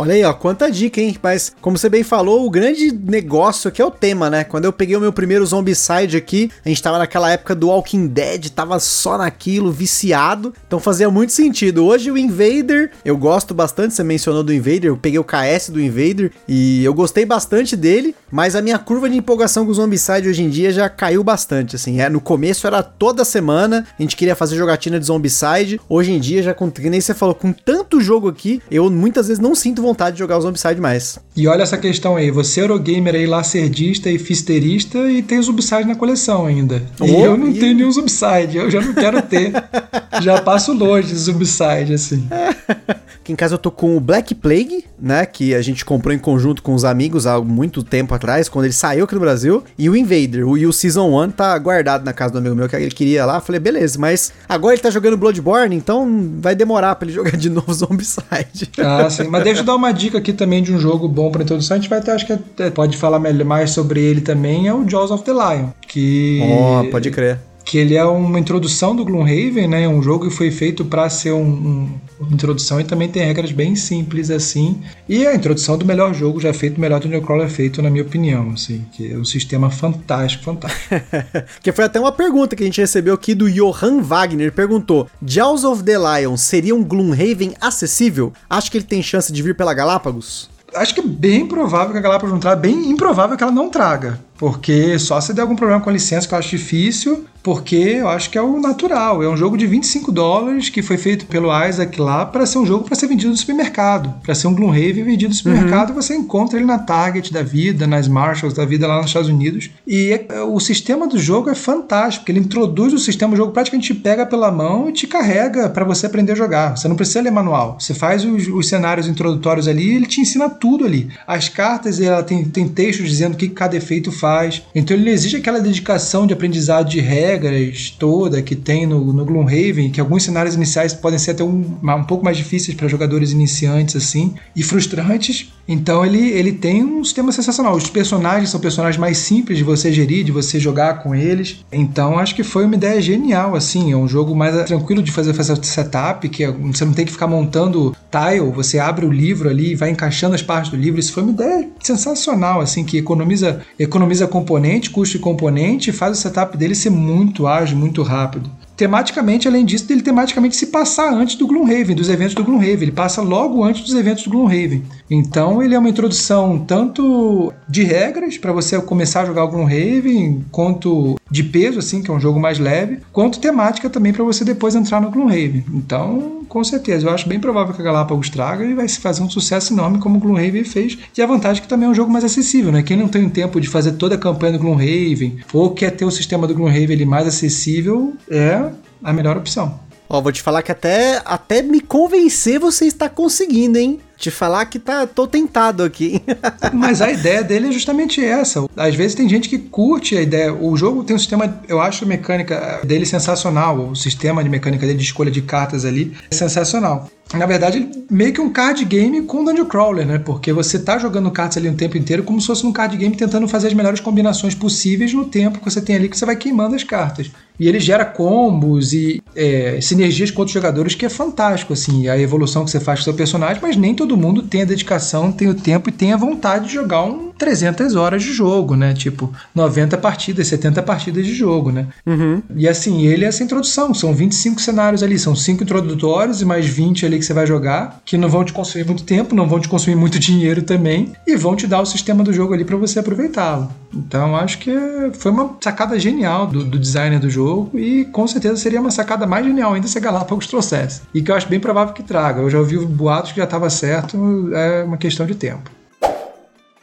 Olha 0.00 0.14
aí, 0.14 0.22
ó, 0.22 0.32
quanta 0.32 0.70
dica, 0.70 1.00
hein? 1.00 1.16
Mas, 1.20 1.52
como 1.60 1.76
você 1.76 1.88
bem 1.88 2.04
falou, 2.04 2.46
o 2.46 2.50
grande 2.50 2.92
negócio 2.92 3.66
aqui 3.66 3.82
é 3.82 3.84
o 3.84 3.90
tema, 3.90 4.30
né? 4.30 4.44
Quando 4.44 4.64
eu 4.64 4.72
peguei 4.72 4.94
o 4.94 5.00
meu 5.00 5.12
primeiro 5.12 5.44
Zombicide 5.44 6.16
aqui, 6.16 6.52
a 6.64 6.68
gente 6.68 6.80
tava 6.80 6.98
naquela 6.98 7.28
época 7.32 7.52
do 7.52 7.66
Walking 7.66 8.06
Dead, 8.06 8.48
tava 8.50 8.78
só 8.78 9.18
naquilo, 9.18 9.72
viciado, 9.72 10.54
então 10.64 10.78
fazia 10.78 11.10
muito 11.10 11.32
sentido. 11.32 11.84
Hoje 11.84 12.12
o 12.12 12.16
Invader, 12.16 12.92
eu 13.04 13.16
gosto 13.16 13.52
bastante, 13.52 13.92
você 13.92 14.04
mencionou 14.04 14.44
do 14.44 14.54
Invader, 14.54 14.84
eu 14.84 14.96
peguei 14.96 15.18
o 15.18 15.24
KS 15.24 15.70
do 15.70 15.80
Invader 15.80 16.30
e 16.46 16.84
eu 16.84 16.94
gostei 16.94 17.26
bastante 17.26 17.74
dele, 17.74 18.14
mas 18.30 18.54
a 18.54 18.62
minha 18.62 18.78
curva 18.78 19.10
de 19.10 19.16
empolgação 19.16 19.64
com 19.64 19.72
o 19.72 19.74
Zombicide 19.74 20.28
hoje 20.28 20.44
em 20.44 20.48
dia 20.48 20.70
já 20.70 20.88
caiu 20.88 21.24
bastante, 21.24 21.74
assim. 21.74 22.00
É, 22.00 22.08
no 22.08 22.20
começo 22.20 22.68
era 22.68 22.84
toda 22.84 23.24
semana, 23.24 23.84
a 23.98 24.00
gente 24.00 24.14
queria 24.14 24.36
fazer 24.36 24.54
jogatina 24.54 25.00
de 25.00 25.06
Zombicide, 25.06 25.80
hoje 25.88 26.12
em 26.12 26.20
dia, 26.20 26.40
já 26.40 26.54
com, 26.54 26.70
que 26.70 26.88
nem 26.88 27.00
você 27.00 27.14
falou, 27.14 27.34
com 27.34 27.52
tanto 27.52 28.00
jogo 28.00 28.28
aqui, 28.28 28.62
eu 28.70 28.88
muitas 28.88 29.26
vezes 29.26 29.42
não 29.42 29.56
sinto 29.56 29.87
vontade 29.88 30.14
de 30.14 30.18
jogar 30.18 30.38
o 30.38 30.40
Zombicide 30.40 30.80
mais. 30.80 31.18
E 31.36 31.46
olha 31.46 31.62
essa 31.62 31.78
questão 31.78 32.16
aí, 32.16 32.30
você 32.30 32.60
é 32.60 32.62
Eurogamer 32.64 33.14
aí, 33.14 33.26
lacerdista 33.26 34.10
e 34.10 34.18
fisterista 34.18 34.98
e 35.10 35.22
tem 35.22 35.38
o 35.38 35.42
Zombicide 35.42 35.84
na 35.84 35.94
coleção 35.94 36.46
ainda. 36.46 36.82
Oh, 37.00 37.04
e 37.04 37.22
eu 37.22 37.36
não 37.36 37.48
e... 37.48 37.54
tenho 37.54 37.74
nenhum 37.74 37.92
Zombicide, 37.92 38.56
eu 38.56 38.70
já 38.70 38.80
não 38.80 38.94
quero 38.94 39.20
ter. 39.22 39.52
já 40.22 40.40
passo 40.40 40.72
longe 40.72 41.08
de 41.08 41.18
Zombicide, 41.18 41.94
assim. 41.94 42.26
Aqui 43.28 43.32
em 43.32 43.36
casa 43.36 43.54
eu 43.54 43.58
tô 43.58 43.70
com 43.70 43.94
o 43.94 44.00
Black 44.00 44.34
Plague, 44.34 44.86
né, 44.98 45.26
que 45.26 45.54
a 45.54 45.60
gente 45.60 45.84
comprou 45.84 46.14
em 46.14 46.18
conjunto 46.18 46.62
com 46.62 46.74
os 46.74 46.82
amigos 46.82 47.26
há 47.26 47.38
muito 47.38 47.82
tempo 47.82 48.14
atrás, 48.14 48.48
quando 48.48 48.64
ele 48.64 48.72
saiu 48.72 49.04
aqui 49.04 49.14
no 49.14 49.20
Brasil, 49.20 49.62
e 49.78 49.90
o 49.90 49.94
Invader, 49.94 50.48
o, 50.48 50.56
e 50.56 50.66
o 50.66 50.72
Season 50.72 51.10
1 51.24 51.32
tá 51.32 51.58
guardado 51.58 52.06
na 52.06 52.14
casa 52.14 52.32
do 52.32 52.38
amigo 52.38 52.54
meu, 52.54 52.66
que 52.68 52.76
ele 52.76 52.90
queria 52.90 53.26
lá, 53.26 53.38
falei, 53.38 53.60
beleza, 53.60 53.98
mas 53.98 54.32
agora 54.48 54.74
ele 54.74 54.82
tá 54.82 54.88
jogando 54.88 55.18
Bloodborne, 55.18 55.76
então 55.76 56.30
vai 56.40 56.54
demorar 56.54 56.94
pra 56.94 57.06
ele 57.06 57.12
jogar 57.14 57.36
de 57.36 57.50
novo 57.50 57.72
Zombicide. 57.72 58.70
Ah, 58.78 59.10
sim, 59.10 59.24
mas 59.24 59.44
deixa 59.44 59.62
dar 59.68 59.76
uma 59.76 59.92
dica 59.92 60.18
aqui 60.18 60.32
também 60.32 60.62
de 60.62 60.72
um 60.72 60.78
jogo 60.78 61.06
bom 61.06 61.30
pra 61.30 61.42
introdução, 61.42 61.76
a 61.76 61.80
gente 61.80 61.90
vai 61.90 61.98
até, 61.98 62.12
acho 62.12 62.26
que 62.26 62.32
até 62.32 62.70
pode 62.70 62.96
falar 62.96 63.18
mais 63.18 63.70
sobre 63.70 64.00
ele 64.00 64.22
também, 64.22 64.66
é 64.66 64.74
o 64.74 64.88
Jaws 64.88 65.10
of 65.10 65.24
the 65.24 65.32
Lion, 65.32 65.68
que... 65.86 66.40
Oh, 66.42 66.90
pode 66.90 67.10
crer 67.10 67.38
que 67.68 67.76
ele 67.76 67.94
é 67.94 68.02
uma 68.02 68.40
introdução 68.40 68.96
do 68.96 69.04
Gloomhaven, 69.04 69.68
né? 69.68 69.86
Um 69.86 70.02
jogo 70.02 70.26
que 70.26 70.34
foi 70.34 70.50
feito 70.50 70.86
para 70.86 71.06
ser 71.10 71.32
um, 71.32 71.42
um, 71.42 72.00
uma 72.18 72.32
introdução 72.32 72.80
e 72.80 72.84
também 72.84 73.08
tem 73.10 73.22
regras 73.22 73.52
bem 73.52 73.76
simples 73.76 74.30
assim. 74.30 74.80
E 75.06 75.26
a 75.26 75.34
introdução 75.34 75.76
do 75.76 75.84
melhor 75.84 76.14
jogo 76.14 76.40
já 76.40 76.54
feito, 76.54 76.78
o 76.78 76.80
melhor 76.80 76.98
Dungeon 76.98 77.20
Crawler 77.20 77.50
feito, 77.50 77.82
na 77.82 77.90
minha 77.90 78.02
opinião, 78.02 78.52
assim, 78.54 78.86
que 78.92 79.12
é 79.12 79.18
um 79.18 79.24
sistema 79.24 79.68
fantástico, 79.70 80.44
fantástico. 80.44 80.94
que 81.60 81.70
foi 81.70 81.84
até 81.84 82.00
uma 82.00 82.10
pergunta 82.10 82.56
que 82.56 82.62
a 82.62 82.66
gente 82.66 82.80
recebeu 82.80 83.12
aqui 83.12 83.34
do 83.34 83.50
Johan 83.50 84.00
Wagner, 84.00 84.50
perguntou: 84.50 85.06
Jaws 85.22 85.62
of 85.62 85.82
the 85.82 85.98
Lion 85.98 86.38
seria 86.38 86.74
um 86.74 86.82
Gloomhaven 86.82 87.52
acessível? 87.60 88.32
Acho 88.48 88.70
que 88.70 88.78
ele 88.78 88.86
tem 88.86 89.02
chance 89.02 89.30
de 89.30 89.42
vir 89.42 89.54
pela 89.54 89.74
Galápagos? 89.74 90.48
Acho 90.74 90.94
que 90.94 91.00
é 91.00 91.06
bem 91.06 91.46
provável 91.46 91.92
que 91.92 91.98
a 91.98 92.02
Galápagos 92.02 92.32
não 92.32 92.40
traga, 92.40 92.60
bem 92.60 92.90
improvável 92.90 93.36
que 93.36 93.42
ela 93.42 93.52
não 93.52 93.68
traga. 93.68 94.20
Porque 94.38 94.98
só 95.00 95.20
se 95.20 95.34
der 95.34 95.42
algum 95.42 95.56
problema 95.56 95.82
com 95.82 95.90
a 95.90 95.92
licença, 95.92 96.26
que 96.26 96.32
eu 96.32 96.38
acho 96.38 96.50
difícil, 96.50 97.26
porque 97.42 97.76
eu 97.76 98.08
acho 98.08 98.30
que 98.30 98.38
é 98.38 98.42
o 98.42 98.60
natural. 98.60 99.22
É 99.22 99.28
um 99.28 99.36
jogo 99.36 99.56
de 99.56 99.66
25 99.66 100.12
dólares 100.12 100.68
que 100.68 100.82
foi 100.82 100.96
feito 100.96 101.26
pelo 101.26 101.48
Isaac 101.66 102.00
lá 102.00 102.24
para 102.24 102.46
ser 102.46 102.58
um 102.58 102.66
jogo 102.66 102.84
para 102.84 102.94
ser 102.94 103.06
vendido 103.08 103.30
no 103.30 103.36
supermercado. 103.36 104.14
Para 104.22 104.34
ser 104.34 104.46
um 104.46 104.54
Gloomhaven 104.54 105.02
vendido 105.02 105.30
no 105.30 105.34
supermercado, 105.34 105.90
uhum. 105.90 105.96
você 105.96 106.14
encontra 106.14 106.58
ele 106.58 106.66
na 106.66 106.78
Target 106.78 107.32
da 107.32 107.42
vida, 107.42 107.86
nas 107.86 108.06
Marshalls 108.06 108.54
da 108.54 108.64
vida 108.64 108.86
lá 108.86 108.98
nos 108.98 109.06
Estados 109.06 109.28
Unidos. 109.28 109.70
E 109.86 110.12
é, 110.28 110.42
o 110.42 110.60
sistema 110.60 111.08
do 111.08 111.18
jogo 111.18 111.50
é 111.50 111.54
fantástico. 111.54 112.30
Ele 112.30 112.40
introduz 112.40 112.92
o 112.92 112.98
sistema, 112.98 113.34
o 113.34 113.36
jogo 113.36 113.52
praticamente 113.52 113.92
te 113.92 113.98
pega 113.98 114.26
pela 114.26 114.52
mão 114.52 114.88
e 114.88 114.92
te 114.92 115.06
carrega 115.06 115.68
para 115.68 115.84
você 115.84 116.06
aprender 116.06 116.32
a 116.32 116.36
jogar. 116.36 116.76
Você 116.76 116.86
não 116.86 116.96
precisa 116.96 117.22
ler 117.22 117.32
manual. 117.32 117.76
Você 117.80 117.94
faz 117.94 118.24
os, 118.24 118.46
os 118.46 118.68
cenários 118.68 119.08
introdutórios 119.08 119.66
ali 119.66 119.84
e 119.84 119.96
ele 119.96 120.06
te 120.06 120.20
ensina 120.20 120.48
tudo 120.48 120.84
ali. 120.84 121.08
As 121.26 121.48
cartas, 121.48 122.00
ela 122.00 122.22
tem, 122.22 122.44
tem 122.44 122.68
textos 122.68 123.08
dizendo 123.08 123.34
o 123.34 123.36
que 123.36 123.48
cada 123.48 123.76
efeito 123.76 124.12
faz 124.12 124.27
faz. 124.28 124.62
Então 124.74 124.94
ele 124.94 125.10
exige 125.10 125.36
aquela 125.36 125.58
dedicação 125.58 126.26
de 126.26 126.34
aprendizado 126.34 126.90
de 126.90 127.00
regras 127.00 127.94
toda 127.98 128.42
que 128.42 128.54
tem 128.54 128.86
no, 128.86 129.12
no 129.12 129.24
Gloomhaven, 129.24 129.90
que 129.90 130.00
alguns 130.00 130.22
cenários 130.22 130.54
iniciais 130.54 130.92
podem 130.92 131.18
ser 131.18 131.30
até 131.30 131.42
um, 131.42 131.64
um 131.82 132.04
pouco 132.04 132.24
mais 132.24 132.36
difíceis 132.36 132.76
para 132.76 132.86
jogadores 132.88 133.32
iniciantes 133.32 133.96
assim 133.96 134.34
e 134.54 134.62
frustrantes. 134.62 135.50
Então 135.66 136.04
ele, 136.04 136.30
ele 136.30 136.52
tem 136.52 136.84
um 136.84 137.02
sistema 137.04 137.32
sensacional. 137.32 137.74
Os 137.74 137.88
personagens 137.88 138.50
são 138.50 138.60
personagens 138.60 138.98
mais 138.98 139.18
simples 139.18 139.58
de 139.58 139.64
você 139.64 139.92
gerir, 139.92 140.24
de 140.24 140.32
você 140.32 140.60
jogar 140.60 141.02
com 141.02 141.14
eles. 141.14 141.64
Então 141.72 142.18
acho 142.18 142.34
que 142.34 142.42
foi 142.42 142.64
uma 142.64 142.74
ideia 142.74 143.00
genial 143.00 143.54
assim. 143.54 143.92
É 143.92 143.96
um 143.96 144.08
jogo 144.08 144.34
mais 144.34 144.64
tranquilo 144.64 145.02
de 145.02 145.10
fazer, 145.10 145.32
fazer 145.32 145.62
setup, 145.64 146.28
que 146.28 146.44
é, 146.44 146.50
você 146.50 146.84
não 146.84 146.92
tem 146.92 147.04
que 147.06 147.12
ficar 147.12 147.26
montando 147.26 147.94
tile, 148.10 148.50
você 148.50 148.78
abre 148.78 149.04
o 149.04 149.12
livro 149.12 149.48
ali 149.48 149.72
e 149.72 149.74
vai 149.74 149.90
encaixando 149.90 150.34
as 150.34 150.42
partes 150.42 150.70
do 150.70 150.76
livro. 150.76 151.00
Isso 151.00 151.12
foi 151.12 151.22
uma 151.22 151.32
ideia 151.32 151.68
sensacional, 151.80 152.60
assim, 152.60 152.84
que 152.84 152.98
economiza, 152.98 153.60
economiza 153.78 154.17
componente, 154.26 154.90
custo 154.90 155.16
de 155.16 155.22
componente 155.22 155.90
e 155.90 155.92
faz 155.92 156.18
o 156.18 156.20
setup 156.20 156.56
dele 156.56 156.74
ser 156.74 156.90
muito 156.90 157.46
ágil, 157.46 157.76
muito 157.76 158.02
rápido 158.02 158.50
tematicamente, 158.78 159.48
além 159.48 159.64
disso, 159.66 159.86
ele 159.90 160.02
tematicamente 160.02 160.54
se 160.54 160.68
passar 160.68 161.12
antes 161.12 161.34
do 161.34 161.48
Gloomhaven, 161.48 161.96
dos 161.96 162.08
eventos 162.08 162.34
do 162.34 162.44
Gloomhaven. 162.44 162.82
Ele 162.82 162.92
passa 162.92 163.20
logo 163.20 163.64
antes 163.64 163.82
dos 163.82 163.92
eventos 163.92 164.22
do 164.22 164.30
Gloomhaven. 164.30 164.84
Então, 165.10 165.60
ele 165.60 165.74
é 165.74 165.78
uma 165.78 165.88
introdução 165.88 166.60
tanto 166.60 167.52
de 167.68 167.82
regras 167.82 168.38
para 168.38 168.52
você 168.52 168.80
começar 168.80 169.22
a 169.22 169.26
jogar 169.26 169.44
o 169.44 169.48
Gloomhaven, 169.48 170.44
quanto 170.52 171.16
de 171.28 171.42
peso, 171.42 171.80
assim, 171.80 172.00
que 172.00 172.10
é 172.10 172.14
um 172.14 172.20
jogo 172.20 172.38
mais 172.38 172.60
leve, 172.60 173.00
quanto 173.12 173.40
temática 173.40 173.90
também 173.90 174.12
para 174.12 174.22
você 174.22 174.44
depois 174.44 174.76
entrar 174.76 175.00
no 175.00 175.10
Gloomhaven. 175.10 175.64
Então, 175.74 176.37
com 176.48 176.64
certeza, 176.64 177.06
eu 177.06 177.12
acho 177.12 177.28
bem 177.28 177.38
provável 177.38 177.74
que 177.74 177.80
a 177.80 177.84
Galápagos 177.84 178.30
traga 178.30 178.64
e 178.64 178.74
vai 178.74 178.88
se 178.88 179.00
fazer 179.00 179.22
um 179.22 179.30
sucesso 179.30 179.72
enorme 179.72 179.98
como 179.98 180.16
o 180.16 180.20
Gloomhaven 180.20 180.64
fez. 180.64 180.98
E 181.16 181.22
a 181.22 181.26
vantagem 181.26 181.60
é 181.60 181.62
que 181.62 181.68
também 181.68 181.86
é 181.86 181.90
um 181.90 181.94
jogo 181.94 182.10
mais 182.10 182.24
acessível, 182.24 182.72
né? 182.72 182.82
Quem 182.82 182.96
não 182.96 183.08
tem 183.08 183.28
tempo 183.28 183.60
de 183.60 183.68
fazer 183.68 183.92
toda 183.92 184.14
a 184.14 184.18
campanha 184.18 184.52
do 184.52 184.58
Gloomhaven 184.58 185.38
ou 185.52 185.70
quer 185.70 185.90
ter 185.90 186.04
o 186.04 186.10
sistema 186.10 186.46
do 186.46 186.54
Gloomhaven 186.54 187.04
mais 187.04 187.26
acessível, 187.26 188.14
é 188.30 188.70
a 189.02 189.12
melhor 189.12 189.36
opção. 189.36 189.87
Ó, 190.08 190.20
vou 190.20 190.32
te 190.32 190.42
falar 190.42 190.62
que 190.62 190.72
até, 190.72 191.20
até 191.24 191.60
me 191.60 191.80
convencer 191.80 192.58
você 192.58 192.86
está 192.86 193.08
conseguindo, 193.08 193.76
hein? 193.76 194.00
Te 194.16 194.30
falar 194.30 194.64
que 194.66 194.78
tá, 194.78 195.06
tô 195.06 195.26
tentado 195.26 195.84
aqui. 195.84 196.22
Mas 196.72 197.00
a 197.00 197.10
ideia 197.10 197.44
dele 197.44 197.68
é 197.68 197.72
justamente 197.72 198.24
essa. 198.24 198.66
Às 198.76 198.94
vezes 198.94 199.14
tem 199.14 199.28
gente 199.28 199.48
que 199.48 199.58
curte 199.58 200.16
a 200.16 200.22
ideia. 200.22 200.52
O 200.52 200.76
jogo 200.76 201.04
tem 201.04 201.14
um 201.14 201.18
sistema, 201.18 201.62
eu 201.68 201.80
acho 201.80 202.04
a 202.04 202.08
mecânica 202.08 202.80
dele 202.84 203.06
sensacional. 203.06 203.78
O 203.90 203.94
sistema 203.94 204.42
de 204.42 204.48
mecânica 204.48 204.84
dele 204.84 204.98
de 204.98 205.04
escolha 205.04 205.30
de 205.30 205.42
cartas 205.42 205.84
ali 205.84 206.16
é 206.30 206.34
sensacional 206.34 207.08
na 207.36 207.44
verdade, 207.44 207.86
meio 208.10 208.32
que 208.32 208.40
um 208.40 208.50
card 208.50 208.82
game 208.86 209.22
com 209.22 209.44
Dungeon 209.44 209.66
Crawler, 209.66 210.06
né? 210.06 210.18
Porque 210.18 210.52
você 210.52 210.78
tá 210.78 210.96
jogando 210.98 211.30
cartas 211.30 211.58
ali 211.58 211.68
o 211.68 211.74
tempo 211.74 211.98
inteiro 211.98 212.22
como 212.22 212.40
se 212.40 212.46
fosse 212.46 212.64
um 212.64 212.72
card 212.72 212.96
game 212.96 213.14
tentando 213.14 213.46
fazer 213.46 213.68
as 213.68 213.74
melhores 213.74 214.00
combinações 214.00 214.54
possíveis 214.54 215.12
no 215.12 215.26
tempo 215.26 215.58
que 215.58 215.64
você 215.64 215.80
tem 215.80 215.96
ali 215.96 216.08
que 216.08 216.16
você 216.16 216.24
vai 216.24 216.36
queimando 216.36 216.74
as 216.74 216.84
cartas. 216.84 217.30
E 217.58 217.68
ele 217.68 217.80
gera 217.80 218.04
combos 218.04 218.92
e 218.92 219.22
é, 219.34 219.80
sinergias 219.80 220.30
com 220.30 220.40
outros 220.40 220.54
jogadores 220.54 220.94
que 220.94 221.06
é 221.06 221.08
fantástico, 221.08 221.72
assim, 221.72 222.08
a 222.08 222.18
evolução 222.18 222.64
que 222.64 222.70
você 222.70 222.80
faz 222.80 223.00
com 223.00 223.04
seu 223.04 223.14
personagem, 223.14 223.60
mas 223.60 223.76
nem 223.76 223.94
todo 223.94 224.16
mundo 224.16 224.42
tem 224.42 224.62
a 224.62 224.64
dedicação, 224.64 225.32
tem 225.32 225.48
o 225.48 225.54
tempo 225.54 225.88
e 225.88 225.92
tem 225.92 226.12
a 226.12 226.16
vontade 226.16 226.66
de 226.66 226.74
jogar 226.74 227.02
um 227.02 227.28
300 227.38 227.94
horas 227.94 228.22
de 228.22 228.32
jogo, 228.32 228.74
né? 228.74 228.92
Tipo, 228.92 229.32
90 229.54 229.96
partidas, 229.98 230.48
70 230.48 230.82
partidas 230.82 231.24
de 231.24 231.34
jogo, 231.34 231.70
né? 231.70 231.86
Uhum. 232.04 232.42
E 232.56 232.68
assim, 232.68 233.06
ele 233.06 233.24
é 233.24 233.28
essa 233.28 233.44
introdução, 233.44 233.94
são 233.94 234.12
25 234.12 234.60
cenários 234.60 235.02
ali, 235.02 235.18
são 235.18 235.36
5 235.36 235.62
introdutórios 235.62 236.42
e 236.42 236.44
mais 236.44 236.66
20 236.66 237.06
ali 237.06 237.18
que 237.18 237.24
você 237.24 237.32
vai 237.32 237.46
jogar, 237.46 238.00
que 238.04 238.16
não 238.16 238.28
vão 238.28 238.44
te 238.44 238.52
consumir 238.52 238.84
muito 238.84 239.04
tempo, 239.04 239.34
não 239.34 239.48
vão 239.48 239.60
te 239.60 239.68
consumir 239.68 239.96
muito 239.96 240.18
dinheiro 240.18 240.62
também, 240.62 241.12
e 241.26 241.36
vão 241.36 241.54
te 241.54 241.66
dar 241.66 241.80
o 241.80 241.86
sistema 241.86 242.24
do 242.24 242.32
jogo 242.32 242.52
ali 242.54 242.64
para 242.64 242.76
você 242.76 242.98
aproveitá-lo. 242.98 243.70
Então 243.94 244.36
acho 244.36 244.58
que 244.58 244.72
foi 245.14 245.30
uma 245.30 245.56
sacada 245.60 245.98
genial 245.98 246.46
do, 246.46 246.64
do, 246.64 246.78
designer 246.78 247.18
do 247.18 247.30
jogo 247.30 247.47
e 247.74 248.04
com 248.06 248.26
certeza 248.26 248.56
seria 248.56 248.80
uma 248.80 248.90
sacada 248.90 249.26
mais 249.26 249.44
genial 249.44 249.74
ainda 249.74 249.86
se 249.86 249.98
a 249.98 250.00
Galápagos 250.00 250.46
trouxesse. 250.46 251.02
E 251.14 251.22
que 251.22 251.30
eu 251.30 251.34
acho 251.34 251.48
bem 251.48 251.60
provável 251.60 251.94
que 251.94 252.02
traga. 252.02 252.40
Eu 252.40 252.50
já 252.50 252.58
ouvi 252.58 252.78
boatos 252.78 253.32
que 253.32 253.38
já 253.38 253.44
estava 253.44 253.68
certo, 253.70 254.16
é 254.54 254.84
uma 254.84 254.96
questão 254.96 255.26
de 255.26 255.34
tempo. 255.34 255.70